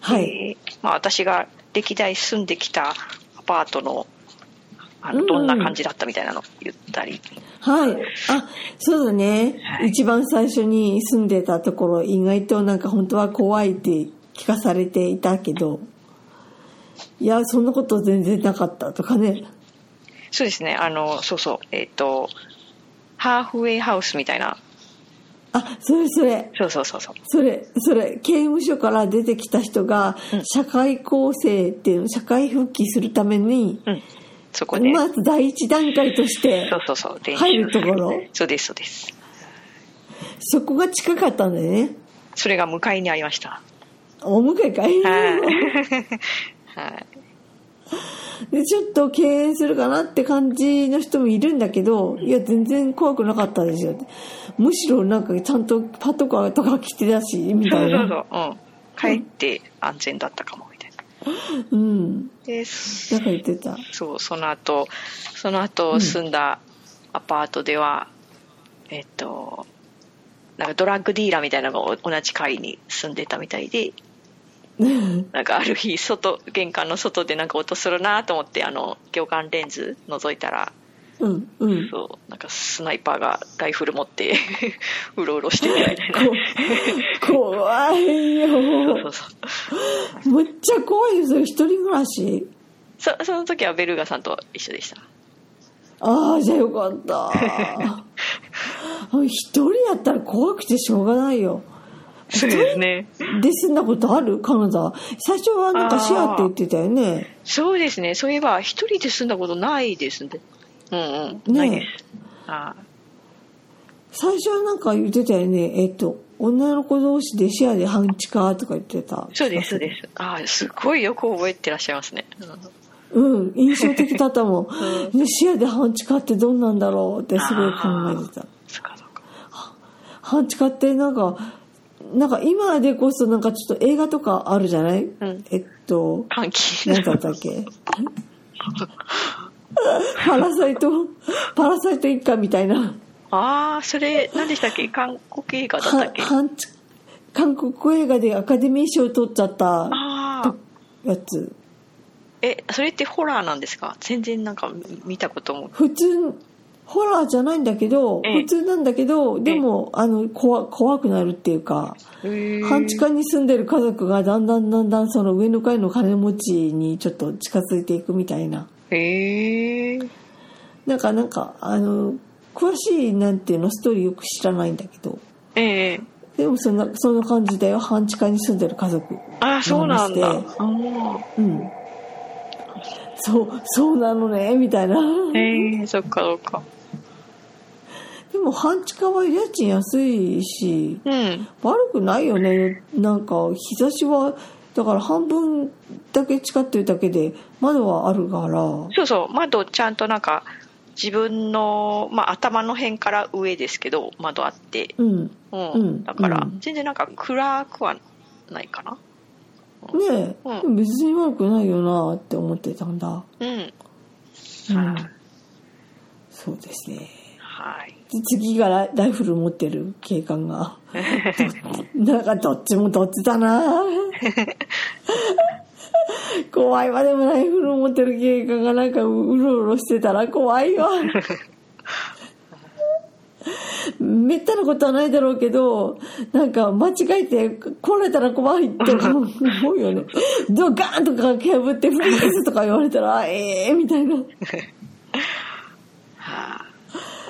[0.00, 2.90] はいえーまあ、私が歴代住んできた
[3.36, 4.06] アパートの
[5.00, 7.20] あうんのどんな感じだったみたいなの言ったり、
[7.60, 7.92] はい。
[8.28, 8.48] あ、
[8.78, 9.60] そうだね。
[9.62, 13.90] はい一番最初に住んでたところ、意外となんか本当は怖いって
[14.34, 15.80] 聞かされていたけど、
[17.20, 19.44] いや、そんなこと全然なかったとかね。
[20.32, 22.28] そうですねあのそうそうえっ、と
[23.18, 24.56] ハーフウェイハウスみたいな
[25.52, 26.50] あ、それそれ。
[26.56, 27.14] そうそうそうそう。
[27.24, 34.02] それ、それ、刑務所から出てきた人がうん、社会構成っていうの、社会復帰するために、うん。
[34.52, 37.20] そこで、まず第一段階としてそう、そうそう。
[37.24, 38.22] 練入るところ。
[38.32, 39.14] そうですそうです。
[40.40, 41.90] そこが近かったんだよね。
[42.34, 43.60] それが向かいにありました。
[44.22, 45.02] お迎えかい。
[45.02, 45.40] はい。
[46.74, 47.06] はい。
[48.50, 53.94] でちょっと敬遠するかなって感じの人もいるんだけど、いや全然怖くなかったですよ
[54.58, 58.58] むしろなんかちゃんとパトカーとか来てたしみそうそうたいなそう、うん、
[58.96, 60.96] 帰って安全だったかもみたいな。
[61.70, 62.28] うん。
[62.44, 62.64] で
[63.10, 63.76] なんか言ってた。
[63.92, 64.88] そうその後
[65.34, 66.58] その後住んだ
[67.12, 68.08] アパートでは、
[68.90, 69.66] えっと
[70.56, 73.92] なんかドラッグディーラーみたいなのが同じ階に住んでたみたいで
[75.32, 80.72] なんかある日外玄関の外でなんか音するなと思ってあの魚眼レンズ覗いたら
[81.22, 81.88] うんうん。
[81.88, 82.30] そう。
[82.30, 84.34] なんかスナイパーがライフル持って
[85.16, 86.24] うろうろしててみたいな。
[87.26, 88.48] こ怖いよ。
[88.48, 89.24] そうそ
[90.26, 91.40] うむっちゃ怖いですよ。
[91.42, 92.46] 一人暮らし。
[92.98, 94.96] そその時はベルガさんと一緒でした。
[96.00, 97.30] ああじゃあよかった。
[99.24, 101.62] 一人やったら怖くてしょうがないよ。
[102.28, 103.06] そうですね。
[103.40, 104.40] で住んだことある？
[104.40, 107.36] カナダ最初はなんかシェアって言ってたよね。
[107.44, 108.16] そうですね。
[108.16, 110.30] そういえば一人で住んだことないですね
[110.92, 112.04] うんうん、ねないです。
[112.46, 112.74] あ
[114.12, 115.82] 最初はなんか言ってたよね。
[115.82, 119.28] えっと女の子同士でシェアで半地下とか言ってた。
[119.32, 120.08] そうですそうです。
[120.16, 122.26] あすごいよく覚えてらっしゃいますね、
[123.12, 124.66] うん、印象的だったもん。
[125.16, 128.46] ね、視野で半地下ってどんなんだろうってすごい考えてた。
[128.66, 129.22] そっかそっか。
[130.20, 131.36] 半地下ってなんか、
[132.12, 135.44] なんか今でこそなんかちょっと映画とかあるじゃない、ん。
[135.50, 136.88] えっと、換気。
[136.88, 137.64] 何だったっけ？
[140.26, 140.90] パラサイト、
[141.54, 142.94] パラサイト一家みたいな。
[143.30, 144.88] ああ、それ、何でしたっけ？
[144.88, 146.22] 韓国映画だったはっけ
[147.32, 149.88] 韓国映画でアカデミー賞取っちゃった。
[151.04, 151.54] やつ。
[152.42, 153.96] え、それってホラーなんですか？
[154.00, 154.70] 全然なんか
[155.04, 155.68] 見たことも。
[155.72, 156.34] 普通、
[156.84, 161.96] ホラーじゃないんだけど、ええ普通なんだけど、でも、あの、怖、怖くなるっていうか、
[162.68, 168.68] 半地下に住んでる家族がだんだんだんだんその上の階の金持ちにちょっと近づいていくみたいな。
[168.94, 169.98] へえ。
[170.86, 172.14] なんか、なんか、あの、
[172.54, 175.18] 詳しいなんていうのストーリーよく知らないんだけど、
[175.54, 176.00] ええ。
[176.36, 177.78] でもそんな、そんな感じだよ。
[177.78, 179.18] 半地下に住んでる家族。
[179.40, 180.44] ああ、そうなんだ。
[181.38, 181.72] うん。
[183.16, 184.96] そう、そうなのね、みたいな。
[185.34, 186.62] へえ、そっかそっか。
[188.32, 191.46] でも半地下は家賃安いし、うん。
[191.62, 192.82] 悪くないよね。
[192.94, 194.34] なんか、日差しは、
[194.74, 195.70] だから半分
[196.12, 198.60] だけ近ってるだけで、窓はあるから、
[198.94, 200.44] そうそう、窓ちゃんとなんか、
[200.94, 204.94] 自分の、まあ、頭の辺から上ですけど、窓あって。
[204.98, 205.30] うん。
[205.52, 205.72] うん。
[205.72, 207.96] うんだからう、ん全然なんか暗くは
[208.50, 208.98] ないかな。
[209.94, 213.22] ねえ、う別に悪くないよなって思ってたんだ。
[213.40, 213.48] うん。
[213.48, 213.52] う
[214.78, 215.10] ん。
[216.30, 217.21] そうですね。
[217.62, 217.94] はい。
[218.24, 220.76] 次がライライフル持ってる警官が。
[221.94, 223.62] なんかどっちもどっちだな
[226.52, 229.04] 怖いわ、でもライフル持ってる警官がなんかう
[229.38, 230.88] ろうろしてたら怖いわ。
[234.00, 235.98] めったなことはないだろうけど、
[236.32, 239.20] なんか間違えて来られたら怖いって思
[239.72, 240.04] うよね。
[240.50, 244.16] ドガーンとか蹴破ってフリーズとか言われたら、ええー、みたいな。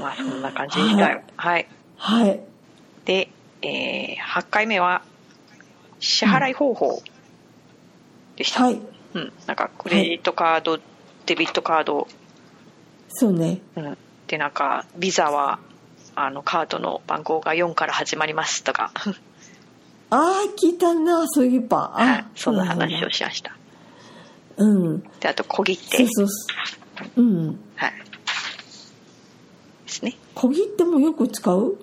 [0.03, 1.23] はあ、まあ、そんな感じでしたよ。
[1.37, 1.69] はい。
[1.97, 2.41] はい。
[3.05, 3.29] で、
[3.62, 5.03] えー、8回目は、
[6.01, 7.03] 支払い方法
[8.37, 8.65] でした。
[8.65, 8.81] はい。
[9.15, 9.33] うん。
[9.47, 10.79] なんか、クレジットカード、
[11.27, 12.09] デビットカード、
[13.15, 13.61] そうね。
[13.77, 13.99] うん。
[14.27, 15.59] で、なんか、ビザは、
[16.15, 18.93] あの、カードの番号が4から始まりますとか、
[20.11, 21.91] ああ、聞いたな、そういえば。
[21.95, 23.51] はいあ、そんな話をしました。
[23.51, 23.57] だ
[24.59, 25.01] うん。
[25.21, 26.09] で、あと、小切手そう。
[26.09, 27.23] そうそう。
[27.23, 27.61] うん。
[27.77, 27.93] はい。
[29.92, 30.16] ですね。
[30.35, 31.76] 小切手もよく使う？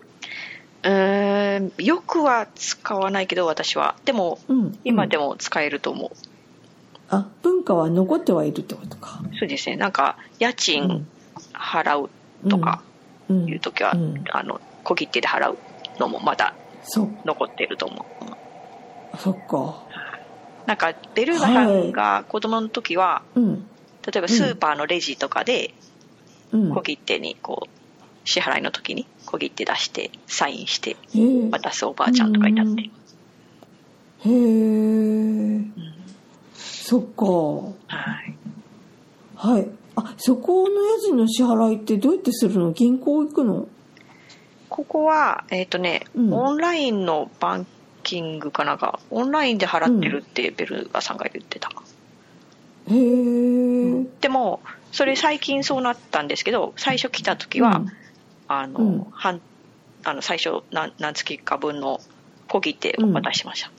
[0.81, 3.95] うーん、よくは使わないけど、私は。
[4.05, 4.79] でも、うん。
[4.83, 5.29] 今でも。
[5.29, 6.11] も使えると思う。
[7.09, 9.21] あ、文化は残ってはいるってことか。
[9.39, 9.75] そうですね。
[9.75, 11.07] なんか、家う賃ん
[11.53, 12.09] 払う
[12.49, 12.81] とか
[13.29, 13.45] うん。
[13.45, 15.57] いう時は、うんあの、小切手で払う
[15.99, 18.25] のもまだそ、残ってると思う。
[18.25, 18.33] うん
[19.17, 19.83] そっか。
[20.67, 23.67] なんか、ベルーガさんが子供の時は、うん。
[24.05, 25.73] 例えばスーパーのレジとかで、
[26.51, 26.69] うん。
[26.73, 27.69] 小切手にこう、
[28.25, 30.97] 支払いの時に小切手出して、サインして。
[31.51, 32.81] 渡すおばあちゃんとかいたって。
[32.81, 35.61] へえ。
[36.53, 37.25] そっか。
[37.25, 38.35] はい。
[39.35, 39.67] はい。
[39.95, 42.71] あ、そこの家賃の支払いってどうやってするの？
[42.71, 43.67] 銀行行くの？
[44.69, 47.67] ここは、えっ、とね、うんオンラインのバン
[48.03, 51.69] キングかなんか、オンラインで払ってるってベルーガさんが言ってた。
[52.89, 54.05] へえ。
[54.21, 57.91] でも、それ最近そうなったんですけど、最初来た時は、うん
[58.49, 59.39] あの、うん半
[60.03, 62.01] あの最初何何月か分の
[62.47, 63.71] 小切手を渡しました。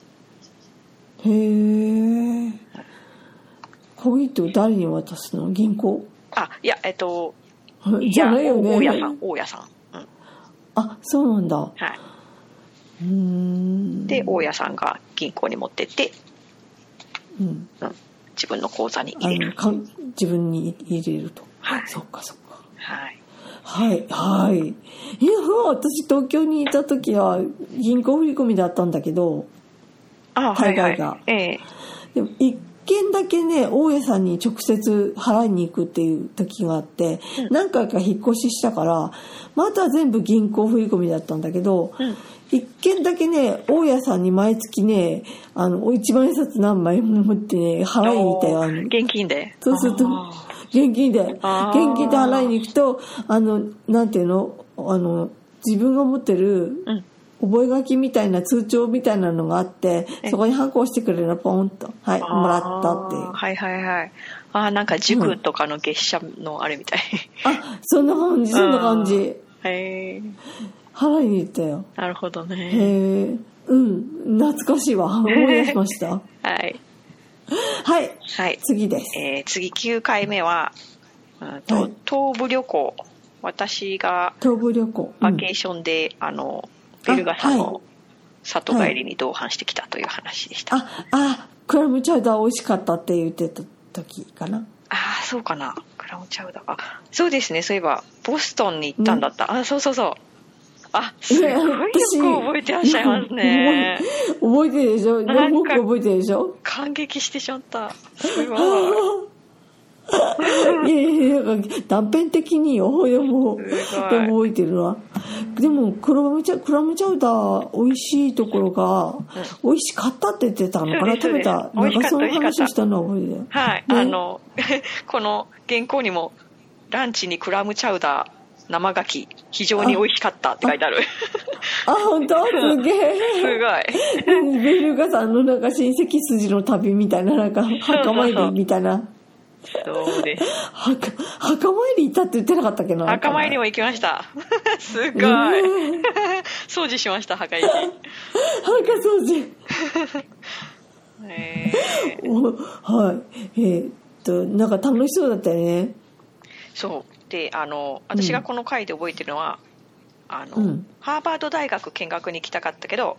[1.23, 2.51] へえ。
[3.95, 5.51] 小切手を誰に渡すの？
[5.51, 6.07] 銀行？
[6.31, 7.33] あ、いや、えっと、
[8.11, 8.77] じゃないよね。
[8.77, 9.97] 大家さん、大家さん。
[9.97, 10.07] うん。
[10.75, 11.57] あ、そうなんだ。
[11.57, 11.73] は
[13.01, 14.03] うーん。
[14.05, 14.07] い。
[14.07, 16.11] で、大家さんが銀行に持ってって、
[17.39, 17.47] うん。
[17.81, 17.95] うん、
[18.35, 19.55] 自分の口座にあ入れる。
[20.19, 21.43] 自分に入れると。
[21.59, 22.61] はいそっかそっか。
[22.77, 23.20] はい。
[23.63, 24.69] はい、はい。
[25.19, 25.33] いや、
[25.65, 27.39] 私東京にいた時は
[27.77, 29.45] 銀行振り込みだったんだけど、
[30.33, 31.17] あ、はいはい海外が。
[31.27, 31.59] ええ
[32.13, 39.11] でも一件だけね、大家さんに直接払いに行くっていう時があって、うん何回か引っ越ししたから、
[39.55, 42.15] また全部銀行振り込みだったんだけど、うん
[42.51, 45.23] 一件だけね、大家さんに毎月ね、
[45.55, 48.59] あの、一万円札何枚も持ってね、払いに行ったよ。
[48.87, 49.55] 現金で。
[49.61, 50.31] そうするとあ、
[50.71, 55.29] 現金で、現金で払いに行くと、あの、なんていうの、あの、
[55.65, 57.03] 自分が持ってるーうん。
[57.41, 63.31] 覚書みたいな通帳みたいなのがあってえ、そこにハンコをしてくれるのポンと、はい、もらったっていう。
[63.31, 64.11] はいはいはい。
[64.53, 66.99] ああ、なんか塾とかの月謝のあれみたい。
[67.43, 69.15] あ、そんな感じ、そんな感じ。
[69.15, 70.21] へえ。
[70.93, 71.85] 払いに行ったよ。
[71.95, 72.55] なるほどね。
[72.55, 73.37] へえ、
[73.67, 75.07] うん、懐かしいわ。
[75.17, 76.21] 思い出しました。
[76.43, 76.79] はい。
[77.83, 78.57] はいはい。
[78.61, 80.71] 次ですえー次9回目は、
[81.41, 82.95] うんとはい東部旅行。
[83.41, 86.69] 私が東部旅行バケーションで、あの、
[87.05, 87.81] ベルガさんあはの
[88.43, 90.75] 里帰りに同伴してきたという話でした。
[90.75, 95.73] あああクラムチャウダー美味しかったって言ってた時かなあー、そうかな。
[95.97, 96.63] クラムチャウダー。
[96.67, 96.77] あ、
[97.11, 97.61] そうですね。
[97.61, 99.51] そういえば、ボストンに行ったんだった。
[99.51, 100.13] あ、そうそうそう。
[100.93, 103.99] あ、すごいよく覚えてらっしゃいますね。
[104.41, 105.21] 覚えてるでしょ？
[105.21, 106.55] よく覚えてるでしょ？
[106.63, 107.91] 感激してしまった。
[108.15, 108.59] すごい。
[110.87, 113.55] いやいやなんか断片的によでも
[114.09, 114.97] でも覚えてるわ。
[115.55, 119.15] でもクラムチャクラムチャウダー美味しいところが、
[119.63, 121.13] 美味しかったって言ってたのかな？
[121.15, 121.69] 食べた。
[121.73, 123.45] なんかその話をしたのは覚えてる。
[123.49, 123.99] はい、ね。
[124.01, 124.41] あの、
[125.07, 126.33] この原稿にも、
[126.89, 128.29] ランチにクラムチャウダー、
[128.71, 130.97] 生牡蠣、非常に美味しかったって書いてある。
[131.85, 132.45] あ本当？
[132.47, 132.97] すげす
[133.47, 134.63] えごい。
[134.63, 139.03] ベルガさんのなんか親戚筋の旅みたいななんか墓参りみたいな
[139.85, 140.43] そうです。
[140.73, 143.05] 墓墓参り行ったって言ってなかったっけな？
[143.05, 144.25] 墓参りも行きました。
[144.79, 145.23] すごい。
[145.23, 146.01] うん
[146.67, 147.65] 掃除しました、墓石。
[147.67, 149.45] 墓掃除
[151.23, 153.21] えーおはい
[153.57, 153.91] えーっ
[154.23, 155.93] となんか楽しそうだったよね
[156.73, 157.10] そう。
[157.31, 159.57] で、あの、私がこの回で覚えてるのは、
[160.27, 160.87] あの、うん。
[160.99, 163.15] ハーバード大学見学に行きたかったけど、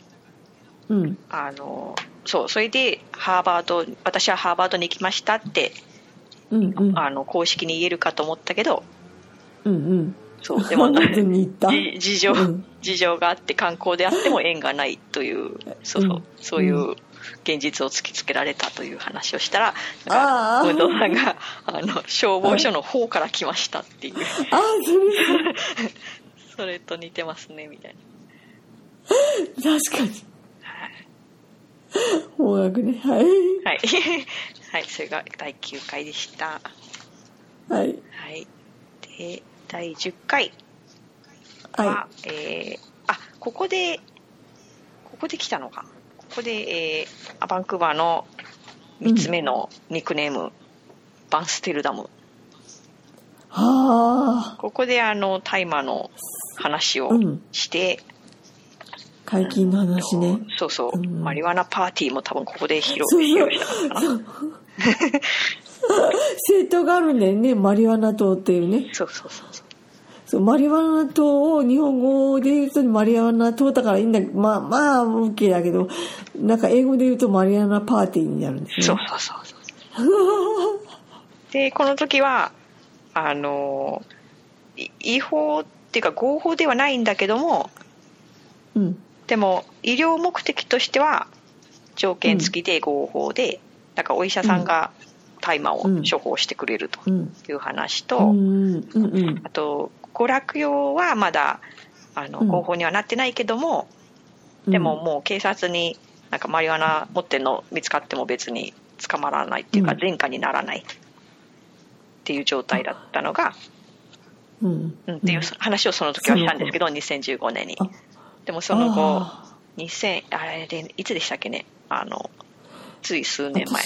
[0.91, 1.19] うん。
[1.31, 1.95] あの、
[2.27, 5.73] そう、それで、ハーバード、私はハーバードに行きましたって、
[6.51, 6.99] うんうん。
[6.99, 8.85] あの、公式に言えるかと思ったけど、
[9.65, 10.17] うんうん。
[10.43, 12.65] そう、でも、事情、うん。
[12.83, 16.25] 事情があって観光であっても縁がないという、そうそう、うん。
[16.37, 16.97] そういう
[17.45, 19.75] 現実を突きつけられたという話をしたら、
[20.65, 24.15] 運動さんが、あの、消防署の方から来ましたっていう、
[24.51, 25.93] ああそれ
[26.57, 28.01] それと似てますね、みたいな。
[29.63, 30.33] 確かに
[32.39, 33.25] 方角ねはい
[33.65, 33.79] はい。
[34.73, 36.61] はい、それが第9回でした。
[37.69, 38.47] はいはい。
[39.19, 40.53] で、第10回
[41.77, 44.01] は、はえーあ、ここで、
[45.11, 45.85] ここで来たのか。
[46.33, 48.25] ここで、えーあバンクーバーの
[49.03, 50.51] 3つ目のニックネーム、
[51.29, 52.05] バンステルダム。
[52.05, 52.05] い
[53.51, 56.11] はあここであの、大麻の
[56.57, 57.43] 話をうん。
[57.53, 58.01] して、
[59.27, 60.39] 解禁の話ね。
[60.57, 61.23] そうそう、うん。
[61.23, 63.59] マリワナパーティーも多分ここで披露し
[63.89, 64.01] たのかな。
[64.01, 64.25] そう。
[66.49, 67.55] 政党があるんだよね。
[67.55, 68.89] マリワナ島っていうね。
[68.93, 69.29] そうそう。
[69.31, 69.52] そう
[70.41, 75.89] マリワナ島を日本語で言うとマリワナ島だからいいんだまあまあ OK だけど
[76.37, 78.87] なんか英語で言うとマリワナパーティーになるんですね。
[78.87, 79.63] そうそうそうそう。
[81.53, 82.53] で、この時は、
[83.15, 84.03] あの、
[84.77, 87.71] い違法っていうか合法ではないんだけども、
[88.75, 88.99] うん。
[89.27, 91.27] でも医療目的としては
[91.95, 93.61] 条件付きで合法で、
[93.95, 94.91] なんかお医者さんが
[95.43, 97.35] 大麻を処方してくれるとうん。
[97.49, 99.43] いう話と、うんうんうん。
[99.45, 101.61] あと娯楽用はまだ
[102.15, 102.49] あのうん。
[102.49, 103.89] 合法にはなってないけども、
[104.67, 105.99] でももう警察に
[106.31, 108.75] なんかマリワナ持ってるの見つかっても別に
[109.09, 109.99] 捕まらないっていうかうん。
[110.01, 110.83] 前科にならないっ
[112.25, 113.55] ていう状態だったのが、
[114.63, 114.99] うん。
[115.07, 117.77] うん、っていう話をその時はしたんですけど、2015年に。
[117.81, 117.91] あ
[118.45, 121.65] でもその後あ2000あれでいつでしたっけね？
[121.89, 122.31] あの
[123.03, 123.83] つい数年前。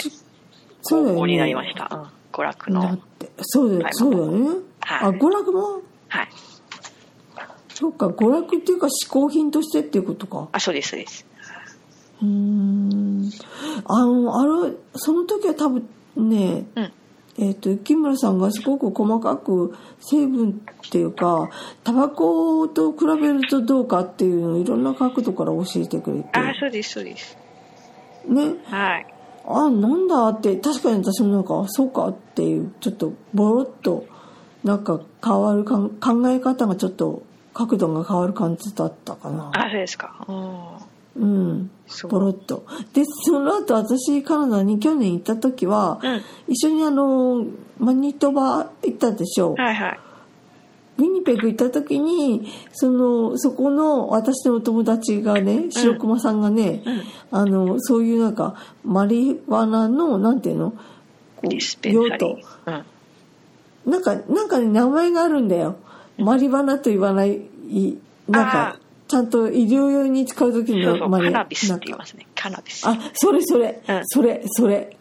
[0.89, 2.03] 合法になりました、うん、
[2.33, 2.99] 娯楽の。
[3.41, 4.49] そうだよね。
[4.81, 5.09] はい。
[5.09, 6.29] あ娯楽もはい。
[7.75, 10.49] そっか娯楽っていうか嗜好品としてっていうことか。
[10.53, 11.27] あそうですそうです。
[12.23, 13.31] うーん。
[13.85, 16.93] あのあれその時は多分ねうん。
[17.39, 21.51] えっ、と木村さんがすごく細かく成分っていうか
[21.85, 26.29] タバコと比べるとどうかっていうのをいろんな角度から教えてくれて。
[26.33, 27.37] あそうですそうです。
[28.27, 28.55] ね。
[28.65, 29.07] はい。
[29.49, 34.07] あなんだって確かに私もなんかあそうかっていうちょっとボロッと
[34.67, 37.23] なんか変わるかん考え方がちょっと
[37.55, 39.53] 角度が変わる感じだったかな。
[39.55, 40.27] あそうですか。
[40.27, 40.77] うん
[41.17, 41.71] うん。
[41.87, 42.11] そう。
[42.11, 42.67] ボロッと。
[42.93, 46.23] でその後私カナダに去年行った時は、うん。
[46.49, 47.47] 一緒にあの
[47.79, 50.01] マニトバ行ったでしょ、はいはい。
[50.99, 57.03] ウィニペグ行った時にそのそこの私のお友達がね白熊さんがね、うん。
[57.31, 60.73] あのそういうなんかマリワナのなんていうの？
[61.37, 62.39] こう用途。
[62.67, 62.85] うん
[63.87, 65.77] なんかなんかね名前があるんだよ。
[66.19, 67.43] マリワナと言わない
[68.29, 68.79] なんあか
[69.09, 72.27] ちゃんと医療用に使う時のマリカナビスって言いますね。
[72.35, 72.85] カナビス。
[72.87, 74.01] あそれそれ、うん。
[74.05, 74.97] それそれ。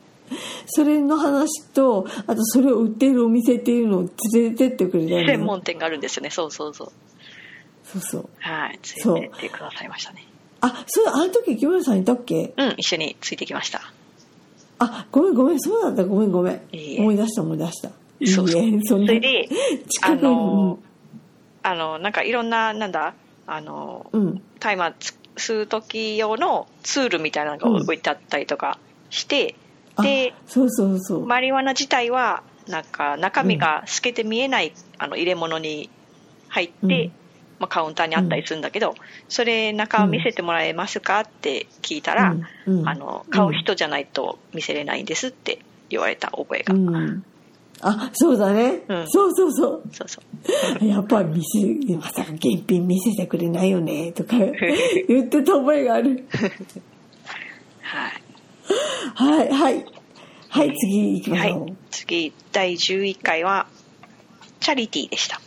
[0.68, 6.30] それの話とあとそれを売っているお店っていうのを連れてってくれたんだよ専門店があるんですよね。
[6.32, 6.92] そうそうそう。
[7.84, 8.30] そうそう。
[8.40, 8.80] はい。
[8.84, 9.16] そう。
[9.16, 10.26] 連れてってくださいましたね。
[10.62, 12.54] あそうあの時木村さんいたっけ？
[12.58, 13.82] うん一緒についてきました。
[14.80, 15.60] あごめんごめん。
[15.60, 16.04] そうだった。
[16.06, 16.62] ごめんごめん。
[16.72, 17.02] いいえ。
[17.02, 18.50] 思い出した思い出したいいそう。
[18.50, 19.50] そうえそれで
[20.02, 20.80] あの
[21.64, 23.14] あのなんかいろんななんだ
[23.48, 24.42] あのうん。
[24.60, 24.96] 大麻
[25.36, 29.56] 吸う時用のツールみたいなのが置いてあったりとかして、
[29.96, 35.90] あでそうそうそう、マリワナ自体はなんか中身が透けて見えない、あの入れ物に
[36.48, 37.12] 入って、うん。
[37.58, 38.96] まあ、カウンターにあったりするんだけど、
[39.30, 42.32] それ中を見せてもらえますかって聞いたら、
[42.66, 42.80] うん。
[42.80, 42.90] うん。
[42.90, 45.60] あの買う人じゃないと見せれないんですって
[45.90, 47.24] 言われた覚えが、うん
[47.82, 49.10] あそうだね、うん。
[49.10, 49.84] そうそうそう。
[49.92, 50.22] そうそ
[50.82, 50.86] う。
[50.86, 54.12] やっぱ見せまさか現品見せてくれないよね。
[54.14, 54.38] とか
[55.08, 56.26] 言ってた覚えがある。
[57.82, 58.22] はい。
[59.14, 59.86] はいはい。
[60.50, 63.68] はい次行きまはしょう、い、次第11回は
[64.62, 65.42] チャリティーでした。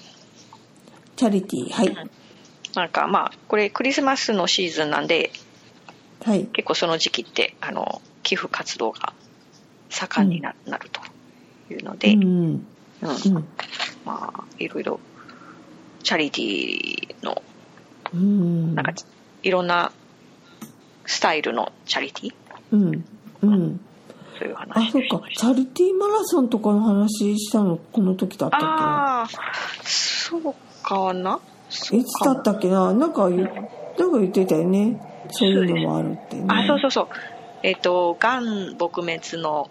[1.16, 2.08] チャリティーはい、
[2.74, 5.32] なんかまあこれクリスマスのシーズンなんで
[6.24, 6.44] はい。
[6.52, 9.14] 結構その時期ってあの寄付活動が
[9.88, 11.00] 盛んにな,、なると
[11.74, 12.22] いうので、うん。
[12.24, 12.66] うん。
[13.02, 13.48] うん。
[14.04, 15.00] まあいろいろ
[16.02, 17.42] チャリティーの
[18.12, 18.74] うん。
[18.74, 18.92] なんか
[19.42, 19.92] いろんな
[21.06, 22.34] スタイルのチャリティー？
[22.72, 23.04] うん。
[23.42, 23.80] うん。
[24.38, 25.28] そういうあ話そっか。
[25.34, 28.66] チャリティーマラソンとかの話したのこの時だったっけ？
[28.66, 29.28] なああ
[29.82, 31.40] そうかな？
[31.92, 32.68] いつだったっけ？
[32.68, 32.92] な。
[32.94, 33.48] なんか言なん
[34.12, 35.00] か言ってたよね。
[35.30, 36.44] そういうのもあるってね。
[36.48, 37.08] あそうそうそう。
[37.62, 39.68] えっ、とがん撲滅の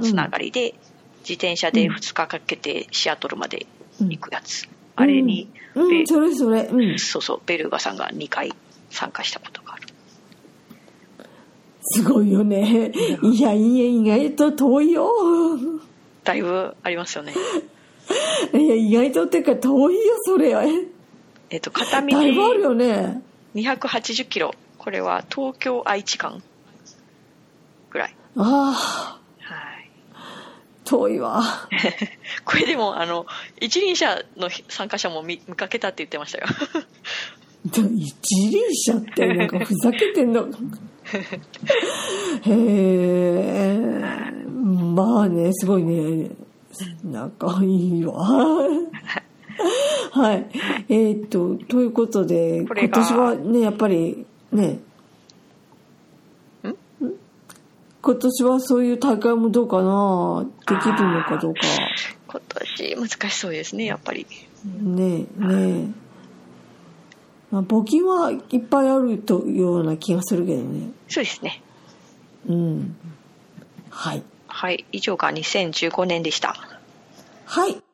[0.00, 0.74] つながりで、
[1.20, 3.66] 自転車で2日かけてシアトルまで
[4.00, 6.62] 行くやつ、あれに、ベうん、それそれ。
[6.62, 6.98] うん。
[6.98, 8.52] そうそうベルガさんが2回
[8.90, 9.88] 参加したことがある。
[11.82, 12.92] すごいよね。
[13.22, 15.12] いやいや意外と遠いよ。
[16.24, 17.32] だいぶありますよね。
[18.52, 20.54] いや意外とっていうか遠いよそれ。
[21.50, 23.22] えっ、と片道だいぶあるよね。
[23.54, 24.54] 280キロ。
[24.78, 26.42] これは東京愛知間
[27.90, 28.16] ぐらい。
[28.36, 29.27] ああはい
[30.88, 31.42] 遠いわ。
[32.46, 33.26] これでもあの
[33.60, 36.46] 一輪車の参加者も見見かけたって言ってましたよ。
[37.66, 40.48] 一輪車ってなんかふざけてんの
[42.42, 43.78] へえ
[44.94, 46.30] まあねすごいね。
[47.04, 48.14] なんかいいわ。
[50.12, 50.46] はい。
[50.88, 54.80] えーっとということで今年はねやっぱりね
[58.00, 61.60] 今年はそういう大会もどうかなできるのかどうか。
[62.28, 64.26] 今年難しそうですねやっぱり。
[64.64, 65.88] ねえねえ、
[67.50, 70.90] まあ、募金はいっぱいあるというような気がするけどね。
[71.08, 71.62] そうですね。
[72.48, 72.96] うん。
[73.90, 74.22] はい。
[74.46, 74.84] はい。
[74.92, 76.54] 以上が2015年でした。
[77.46, 77.87] はい